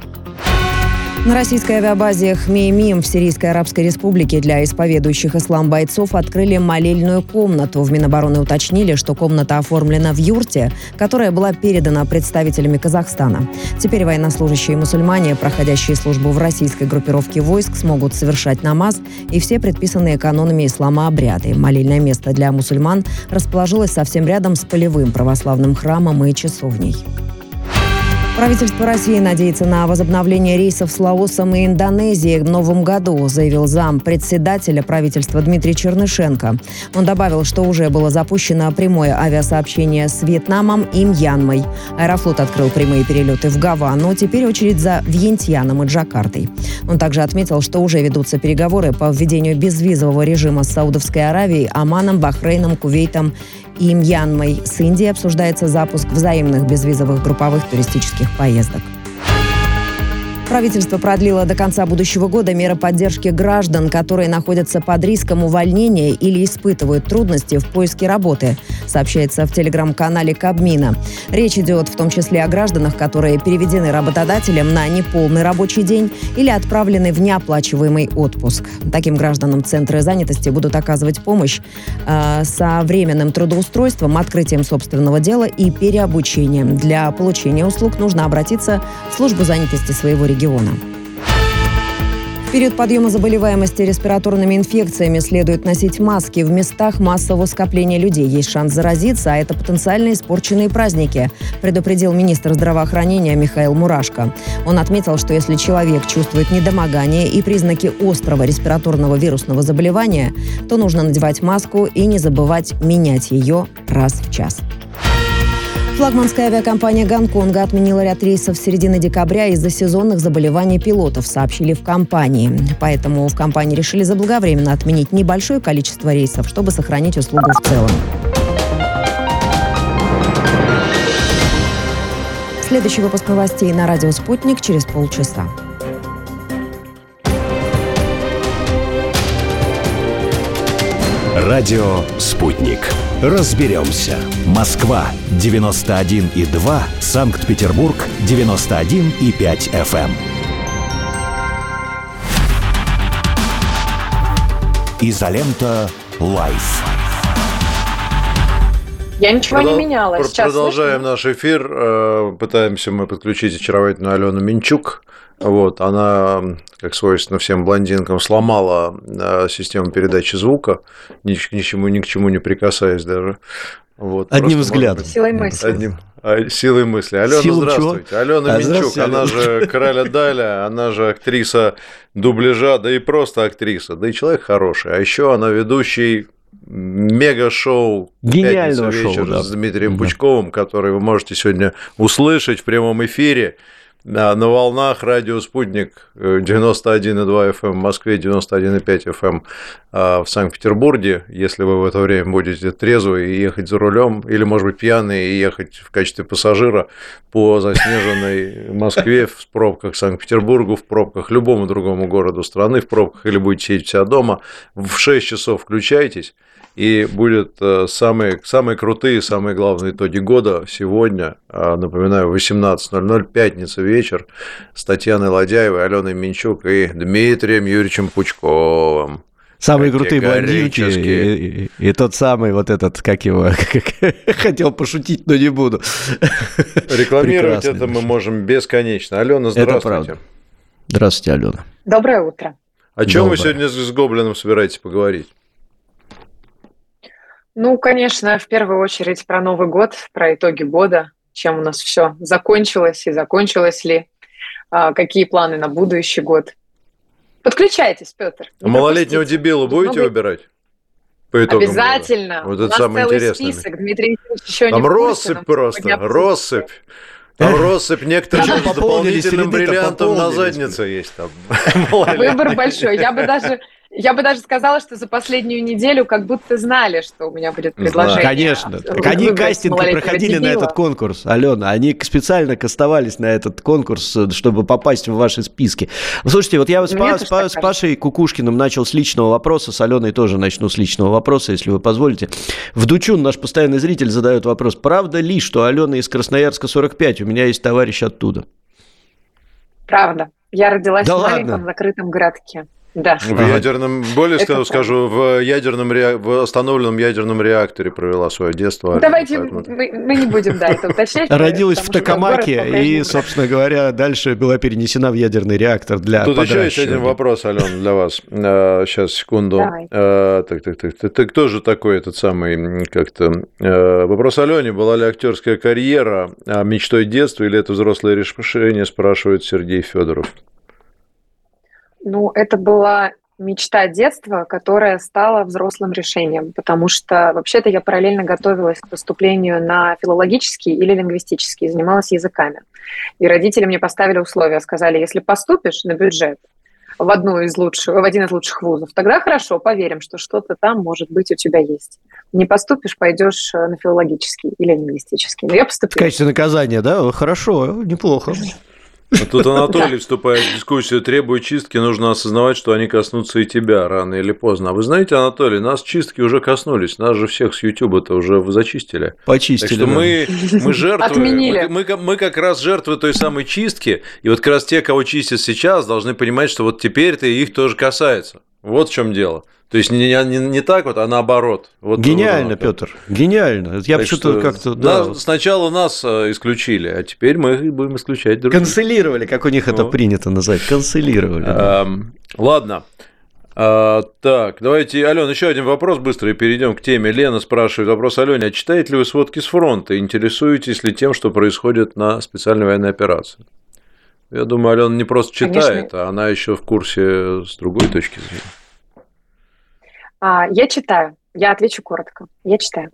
[1.26, 7.82] На российской авиабазе Хмеймим в Сирийской Арабской Республике для исповедующих ислам бойцов открыли молельную комнату.
[7.82, 13.46] В Минобороны уточнили, что комната оформлена в юрте, которая была передана представителями Казахстана.
[13.78, 18.98] Теперь военнослужащие мусульмане, проходящие службу в российской группировке войск, смогут совершать намаз
[19.30, 21.54] и все предписанные канонами ислама обряды.
[21.54, 26.96] Молельное место для мусульман расположилось совсем рядом с полевым православным храмом и часовней.
[28.40, 34.00] Правительство России надеется на возобновление рейсов с Лаосом и Индонезией в новом году, заявил зам
[34.00, 36.56] председателя правительства Дмитрий Чернышенко.
[36.94, 41.64] Он добавил, что уже было запущено прямое авиасообщение с Вьетнамом и Мьянмой.
[41.98, 46.48] Аэрофлот открыл прямые перелеты в Гавану, теперь очередь за Вьентьяном и Джакартой.
[46.88, 52.20] Он также отметил, что уже ведутся переговоры по введению безвизового режима с Саудовской Аравией, Оманом,
[52.20, 53.34] Бахрейном, Кувейтом
[53.80, 54.60] и Мьянмой.
[54.64, 58.82] С Индией обсуждается запуск взаимных безвизовых групповых туристических поездок.
[60.50, 66.44] Правительство продлило до конца будущего года меры поддержки граждан, которые находятся под риском увольнения или
[66.44, 68.58] испытывают трудности в поиске работы,
[68.88, 70.96] сообщается в телеграм-канале Кабмина.
[71.30, 76.50] Речь идет в том числе о гражданах, которые переведены работодателем на неполный рабочий день или
[76.50, 78.64] отправлены в неоплачиваемый отпуск.
[78.90, 81.60] Таким гражданам центры занятости будут оказывать помощь
[82.08, 86.76] э, со временным трудоустройством, открытием собственного дела и переобучением.
[86.76, 88.82] Для получения услуг нужно обратиться
[89.12, 90.72] в службу занятости своего региона региона.
[92.48, 98.26] В период подъема заболеваемости респираторными инфекциями следует носить маски в местах массового скопления людей.
[98.26, 104.34] Есть шанс заразиться, а это потенциально испорченные праздники, предупредил министр здравоохранения Михаил Мурашко.
[104.66, 110.32] Он отметил, что если человек чувствует недомогание и признаки острого респираторного вирусного заболевания,
[110.68, 114.58] то нужно надевать маску и не забывать менять ее раз в час.
[116.00, 121.82] Флагманская авиакомпания Гонконга отменила ряд рейсов с середины декабря из-за сезонных заболеваний пилотов, сообщили в
[121.82, 122.58] компании.
[122.80, 127.90] Поэтому в компании решили заблаговременно отменить небольшое количество рейсов, чтобы сохранить услугу в целом.
[132.66, 135.46] Следующий выпуск новостей на радио «Спутник» через полчаса.
[141.50, 142.78] Радио «Спутник».
[143.20, 144.16] Разберемся.
[144.46, 150.10] Москва 91,2, Санкт-Петербург 91,5 FM.
[155.00, 156.84] Изолента «Live».
[159.18, 159.76] Я ничего Продол...
[159.76, 160.22] не меняла.
[160.22, 161.10] Сейчас продолжаем слышно?
[161.10, 161.68] наш эфир.
[161.68, 165.02] Э, пытаемся мы подключить очаровательную Алену Минчук.
[165.40, 166.42] Вот, она,
[166.78, 170.80] как свойственно всем блондинкам, сломала э, систему передачи звука,
[171.24, 173.38] ни, ни, к чему, ни к чему не прикасаясь даже.
[173.96, 175.04] Вот, Одним взглядом.
[175.04, 175.66] Силой мысли.
[175.66, 177.16] Одним, а, силой мысли.
[177.16, 178.06] Алена, Силу здравствуйте.
[178.10, 178.20] Чего?
[178.20, 181.74] Алена а, Минчук, она же Краля Даля, она же актриса
[182.14, 184.94] дубляжа, да и просто актриса, да и человек хороший.
[184.94, 186.26] А еще она ведущий
[186.66, 189.42] мега-шоу Гениального шоу, вечер да.
[189.42, 190.04] с Дмитрием да.
[190.04, 193.56] Пучковым, который вы можете сегодня услышать в прямом эфире
[194.04, 199.42] на волнах радио «Спутник» 91,2 FM в Москве, 91,5 FM
[200.24, 201.24] в Санкт-Петербурге.
[201.28, 205.30] Если вы в это время будете трезвы и ехать за рулем, или, может быть, пьяный
[205.30, 206.88] и ехать в качестве пассажира
[207.30, 213.36] по заснеженной Москве в пробках Санкт-Петербургу, в пробках любому другому городу страны, в пробках или
[213.36, 214.40] будете сидеть вся дома,
[214.74, 216.34] в 6 часов включайтесь–
[216.76, 223.82] и будет э, самые, самые крутые, самые главные итоги года сегодня, а, напоминаю, 18.00, пятница
[223.82, 224.26] вечер,
[224.74, 229.22] с Татьяной Ладяевой, Аленой Минчук и Дмитрием Юрьевичем Пучковым.
[229.58, 233.50] Самые крутые блондинки и, и, и тот самый вот этот, как его,
[234.26, 235.82] хотел пошутить, но не буду.
[236.88, 239.20] Рекламировать это мы можем бесконечно.
[239.20, 240.16] Алена, здравствуйте.
[240.88, 241.64] Здравствуйте, Алена.
[241.84, 242.56] Доброе утро.
[242.94, 243.30] О чем Доброе.
[243.30, 245.28] вы сегодня с Гоблином собираетесь поговорить?
[247.54, 252.16] Ну, конечно, в первую очередь про Новый год, про итоги года, чем у нас все
[252.20, 254.08] закончилось и закончилось ли,
[254.70, 256.54] а, какие планы на будущий год.
[257.42, 258.52] Подключайтесь, Петр.
[258.62, 260.08] А малолетнего дебила будете Много...
[260.08, 260.40] выбирать?
[261.30, 262.42] По итогам Обязательно.
[262.42, 262.48] Года?
[262.48, 263.52] Вот это самое интересное.
[263.52, 266.70] список, Дмитрий еще Там не россыпь курсе, просто, россыпь.
[267.36, 271.30] Там россыпь некоторых с дополнительным бриллиантом на заднице есть там.
[271.90, 272.98] Выбор большой.
[272.98, 273.60] Я бы даже
[273.92, 277.74] я бы даже сказала, что за последнюю неделю как будто знали, что у меня будет
[277.74, 278.22] предложение.
[278.22, 278.80] Конечно.
[278.80, 281.70] Так они кастинг проходили на этот конкурс, Алена.
[281.70, 285.88] Они специально кастовались на этот конкурс, чтобы попасть в ваши списки.
[286.24, 290.12] Слушайте, вот я с, па, с, с Пашей Кукушкиным начал с личного вопроса, с Аленой
[290.12, 292.28] тоже начну с личного вопроса, если вы позволите.
[292.74, 297.22] В Дучун наш постоянный зритель задает вопрос, правда ли, что Алена из Красноярска 45?
[297.22, 298.44] У меня есть товарищ оттуда.
[299.88, 300.30] Правда.
[300.52, 302.66] Я родилась да в маленьком закрытом городке.
[302.94, 303.18] Да.
[303.20, 308.98] В ядерном, более Это скажу, в ядерном в остановленном ядерном реакторе провела свое детство.
[309.00, 309.64] Давайте поэтому...
[309.68, 311.30] мы, мы не будем, да, это уточнять.
[311.30, 316.64] Родилась в Токамаке и, собственно говоря, дальше была перенесена в ядерный реактор для Тут еще
[316.64, 318.20] есть один вопрос, Ален, для вас.
[318.30, 319.58] Сейчас, секунду.
[319.58, 319.88] Давай.
[319.90, 321.12] А, так, так, так.
[321.12, 323.32] Ты кто же такой этот самый, как-то...
[323.60, 329.44] А, вопрос Алене, была ли актерская карьера а, мечтой детства или это взрослое решение, спрашивает
[329.44, 330.26] Сергей Федоров.
[332.04, 338.80] Ну, это была мечта детства, которая стала взрослым решением, потому что вообще-то я параллельно готовилась
[338.80, 342.60] к поступлению на филологический или лингвистический, занималась языками.
[343.18, 346.38] И родители мне поставили условия, сказали, если поступишь на бюджет
[346.98, 350.82] в одну из лучших, в один из лучших вузов, тогда хорошо, поверим, что что-то там,
[350.82, 351.98] может быть, у тебя есть.
[352.34, 355.48] Не поступишь, пойдешь на филологический или лингвистический.
[355.48, 356.02] Но я поступила.
[356.02, 357.10] В качестве наказания, да?
[357.10, 358.34] Хорошо, неплохо.
[359.10, 363.88] А тут Анатолий вступает в дискуссию, требует чистки, нужно осознавать, что они коснутся и тебя
[363.88, 364.70] рано или поздно.
[364.70, 369.14] А вы знаете, Анатолий, нас чистки уже коснулись, нас же всех с YouTube-то уже зачистили.
[369.24, 369.68] Почистили.
[369.68, 369.92] Так что да.
[369.92, 370.28] мы,
[370.64, 371.66] мы жертвы, Отменили.
[371.68, 375.02] Мы, мы, мы как раз жертвы той самой чистки, и вот как раз те, кого
[375.02, 378.40] чистят сейчас, должны понимать, что вот теперь-то их тоже касается.
[378.62, 379.44] Вот в чем дело.
[379.70, 381.70] То есть не, не, не так вот, а наоборот.
[381.80, 383.80] Вот, гениально, вот Петр, гениально.
[383.86, 384.74] Я почему-то как-то.
[384.74, 385.14] Да.
[385.14, 388.58] сначала нас э, исключили, а теперь мы будем исключать других.
[388.58, 389.72] Канцелировали, как у них ну.
[389.72, 390.62] это принято называть.
[390.66, 391.46] Канцелировали.
[391.46, 392.82] Эм, ладно.
[393.54, 397.12] А, так, давайте, Алена, еще один вопрос быстро и перейдем к теме.
[397.12, 399.96] Лена спрашивает вопрос Алене, а читаете ли вы сводки с фронта?
[399.98, 403.44] Интересуетесь ли тем, что происходит на специальной военной операции?
[404.30, 406.02] Я думаю, Алена не просто читает, Конечно.
[406.02, 408.42] а она еще в курсе с другой точки зрения.
[410.20, 411.16] А, я читаю.
[411.34, 412.26] Я отвечу коротко.
[412.44, 412.90] Я читаю.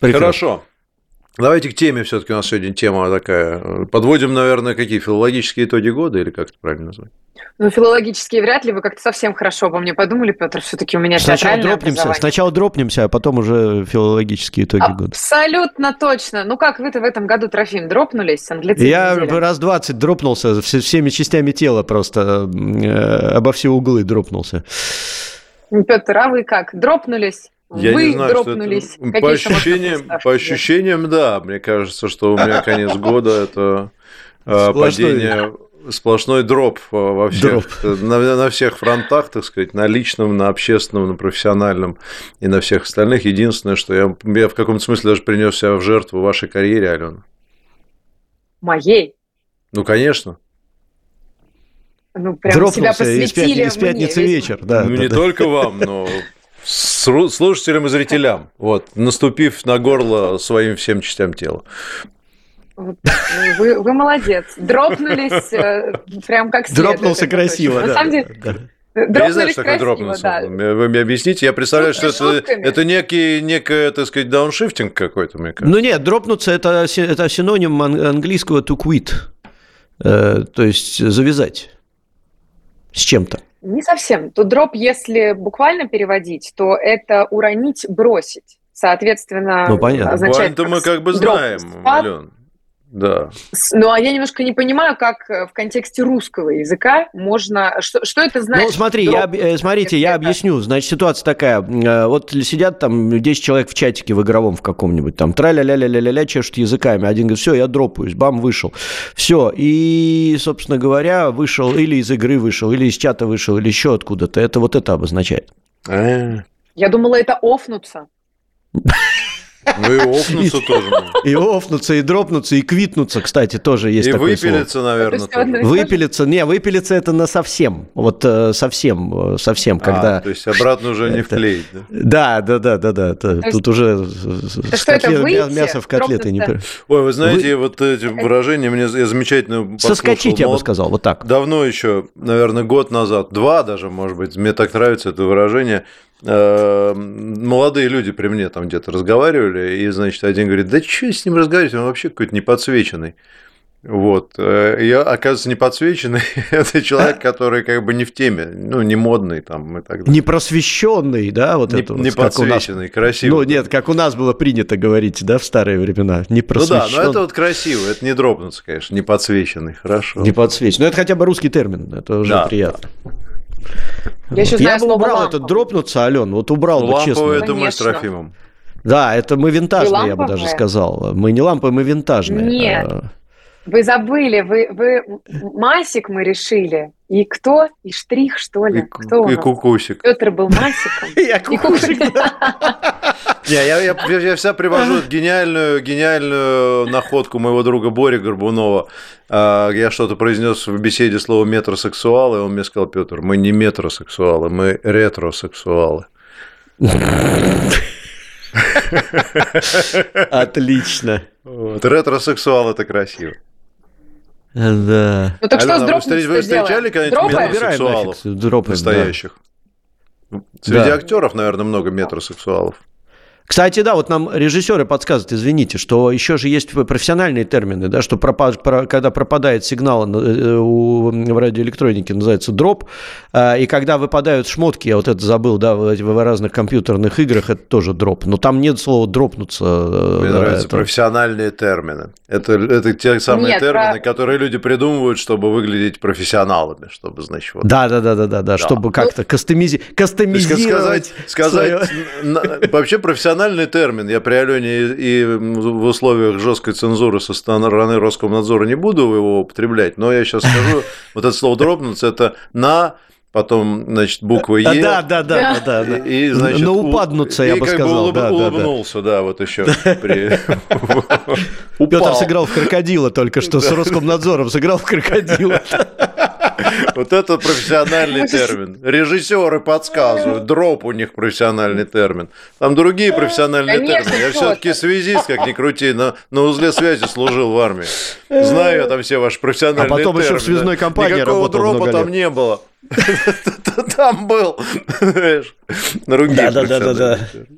[0.00, 0.18] Прекрасно.
[0.18, 0.62] Хорошо.
[1.38, 3.84] Давайте к теме все-таки у нас сегодня тема такая.
[3.86, 7.10] Подводим, наверное, какие филологические итоги года или как это правильно назвать?
[7.58, 8.72] Ну, филологические вряд ли.
[8.72, 10.62] Вы как-то совсем хорошо обо мне подумали, Петр.
[10.62, 15.12] Все-таки у меня сначала дропнемся, Сначала дропнемся, а потом уже филологические итоги Абсолютно года.
[15.12, 16.44] Абсолютно точно.
[16.44, 18.48] Ну, как вы-то в этом году, Трофим, дропнулись?
[18.78, 19.38] Я недели?
[19.38, 24.64] раз 20 дропнулся, всеми частями тела просто э, обо все углы дропнулся.
[25.70, 26.70] Петр, а вы как?
[26.72, 27.50] Дропнулись?
[27.74, 28.94] Я вы не знаю, дропнулись?
[28.94, 29.20] Что это...
[29.20, 31.40] по, ощущениям, по ощущениям, да.
[31.40, 33.90] Мне кажется, что у меня конец года– это
[34.44, 35.52] э, падение
[35.90, 38.00] сплошной дроп во всех, Дроп.
[38.02, 41.98] На, на всех фронтах, так сказать, на личном, на общественном, на профессиональном
[42.40, 43.24] и на всех остальных.
[43.24, 47.24] Единственное, что я, я в каком-то смысле даже принес себя в жертву вашей карьере, Алена.
[48.60, 49.14] Моей?
[49.72, 50.38] Ну, конечно.
[52.14, 54.58] Ну, прям себя Дропнулся из, посвятили из мне пятницы весь- вечер.
[54.62, 55.14] Да, ну, да, не да.
[55.16, 56.08] только вам, но
[56.66, 58.50] слушателям и зрителям.
[58.58, 61.62] Вот, наступив на горло своим всем частям тела.
[62.76, 62.96] Ну,
[63.58, 64.44] вы, вы молодец.
[64.56, 65.92] Дропнулись э,
[66.26, 66.90] прям как следует.
[66.92, 67.86] Дропнулся это красиво, да.
[67.86, 68.54] На самом деле, да.
[68.94, 70.22] Я не знаю, что такое красиво, дропнулся.
[70.22, 70.46] да.
[70.74, 71.46] Вы мне объясните?
[71.46, 72.66] Я представляю, что Шутками, это, шутками.
[72.66, 75.74] это некий, некое, так сказать, дауншифтинг какой-то, мне кажется.
[75.74, 79.10] Ну нет, дропнуться это, это синоним ан- английского to quit.
[80.04, 81.70] Э, то есть завязать
[82.92, 83.38] с чем-то.
[83.66, 84.30] Не совсем.
[84.30, 88.58] Тут дроп, если буквально переводить, то это уронить, бросить.
[88.72, 90.12] Соответственно, Ну, понятно.
[90.12, 90.50] означает...
[90.52, 91.58] Буквально-то мы как бы знаем.
[91.84, 92.32] Ален.
[92.90, 93.30] Да.
[93.72, 97.74] Ну, а я немножко не понимаю, как э, в контексте русского языка можно...
[97.80, 98.66] Что, что это значит?
[98.66, 100.60] Ну, смотри, я, э, смотрите, я объясню.
[100.60, 101.60] Значит, ситуация такая.
[101.62, 106.58] Э, Вот сидят там 10 человек в чатике в игровом в каком-нибудь, там тра-ля-ля-ля-ля-ля, чешут
[106.58, 107.08] языками.
[107.08, 108.72] Один говорит, все, я дропаюсь, бам, вышел.
[109.14, 109.52] Все.
[109.54, 114.40] И, собственно говоря, вышел или из игры вышел, или из чата вышел, или еще откуда-то.
[114.40, 115.52] Это вот это обозначает.
[115.88, 118.06] Я думала, это офнуться.
[119.78, 120.90] Ну и офнуться тоже.
[121.24, 124.52] И офнуться, и дропнуться, и квитнуться, кстати, тоже есть И такое слово.
[124.52, 125.64] выпилиться, наверное, тоже.
[125.64, 130.18] Выпилиться, не, выпилиться это на совсем, вот э, совсем, э, совсем, когда...
[130.18, 132.40] А, то есть обратно уже не вклеить, да?
[132.40, 134.06] Да, да, да, да, да, есть- тут уже
[134.72, 136.42] Это мясо в котлеты не...
[136.88, 139.96] Ой, вы знаете, вот эти выражения мне я замечательно послушал.
[139.96, 141.26] Соскочить, я бы сказал, вот так.
[141.26, 145.84] Давно еще, наверное, год назад, два даже, может быть, мне так нравится это выражение.
[146.22, 151.24] Э, Молодые люди при мне там где-то разговаривали, и, значит, один говорит, да что с
[151.24, 153.14] ним разговаривать, он вообще какой-то неподсвеченный.
[153.82, 154.32] Вот.
[154.38, 156.22] Э, Я, оказывается, не подсвеченный.
[156.50, 160.14] Это человек, который как бы не в теме, ну, не модный там и так далее.
[160.14, 162.14] Непросвещенный, да, вот Не, это вот, не у нас.
[162.16, 163.36] подсвеченный, красивый.
[163.36, 166.24] Ну, нет, как у нас было принято говорить, да, в старые времена.
[166.28, 170.20] Ну да, но это вот красиво, это не дропнуться, конечно, не подсвеченный, хорошо.
[170.20, 170.86] Не подсвеченный.
[170.86, 172.46] Ну, это хотя бы русский термин, это уже Да.
[172.46, 172.88] приятно.
[174.30, 174.48] Я Вот.
[174.58, 175.28] знаю бы убрал ламповый.
[175.28, 177.30] этот дропнуться, Ален, вот убрал бы, честно.
[177.32, 177.76] Это мы с.
[177.76, 178.32] Трофимом.
[178.84, 181.12] Да, это мы винтажные, я бы даже сказал.
[181.14, 182.46] Мы не лампы, мы винтажные.
[182.46, 182.86] Нет.
[182.88, 183.02] А,
[183.66, 185.02] Вы забыли, вы, вы
[185.54, 186.92] масик мы решили.
[187.08, 187.68] И кто?
[187.84, 188.80] И штрих, что ли?
[188.80, 189.42] И, кто у и нас?
[189.44, 190.02] кукусик.
[190.02, 191.08] Петр был масиком.
[191.16, 191.98] Я И кукушек,
[193.48, 198.88] Не, я, я, я, я всегда привожу гениальную, гениальную находку моего друга Бори Горбунова.
[199.28, 203.52] А, Я что-то произнес в беседе слово метросексуал, и он мне сказал, Петр, мы не
[203.52, 206.06] метросексуалы, мы ретросексуалы.
[210.30, 211.22] Отлично.
[211.44, 211.84] Вот.
[211.84, 213.34] Ретросексуал это красиво.
[214.54, 215.36] Да.
[215.40, 218.68] Ну так что с Алена, вы дропом вы встречали когда-нибудь метросексуалов?
[218.68, 219.36] Настоящих.
[220.62, 220.94] Среди Да.
[220.94, 222.74] актеров, наверное, много метросексуалов.
[223.46, 228.16] Кстати, да, вот нам режиссеры подсказывают, извините, что еще же есть профессиональные термины, да, что
[228.16, 232.84] пропа- про- когда пропадает сигнал э, у, в радиоэлектронике, называется дроп,
[233.32, 237.48] а, и когда выпадают шмотки, я вот это забыл, да, в, в разных компьютерных играх,
[237.50, 238.26] это тоже дроп.
[238.26, 239.64] Но там нет слова дропнуться.
[239.64, 242.10] э, Мне да, нравятся это- профессиональные термины.
[242.28, 247.54] Это, это те самые Нет, термины, про- которые люди придумывают, чтобы выглядеть профессионалами, чтобы, значит,
[247.54, 251.06] вот Да, да, да, да, да, да, чтобы как-то кастомизи- кастомизировать.
[251.06, 251.90] сказать, сказать
[252.24, 252.42] на-
[252.72, 252.98] вообще
[253.36, 254.08] профессиональный термин.
[254.08, 259.40] Я при Алене и, и в условиях жесткой цензуры со стороны Роскомнадзора не буду его
[259.40, 260.82] употреблять, но я сейчас скажу,
[261.14, 262.96] вот это слово дропнуться, это на,
[263.32, 264.82] потом, значит, буква Е.
[264.82, 265.98] Да, да, да, да, да.
[265.98, 268.34] И, и, значит, На упаднуться, и я бы как сказал, да, да, да.
[268.34, 269.66] улыбнулся, да, вот еще.
[271.78, 275.62] Петр сыграл в крокодила только что с Роскомнадзором, сыграл в крокодила.
[276.94, 278.78] Вот это профессиональный термин.
[278.82, 280.46] Режиссеры подсказывают.
[280.46, 282.28] Дроп у них профессиональный термин.
[282.58, 284.14] Там другие профессиональные термины.
[284.20, 287.86] Я все-таки связист, как ни крути, на, на узле связи служил в армии.
[288.28, 290.56] Знаю я там все ваши профессиональные А потом еще в термины.
[290.58, 292.14] связной компании Никакого работал дропа много там лет.
[292.14, 292.60] не было.
[293.96, 294.58] Там был.
[295.00, 295.54] знаешь,
[296.06, 297.16] Другие Да-да-да-да-да.
[297.16, 297.48] профессиональные термины.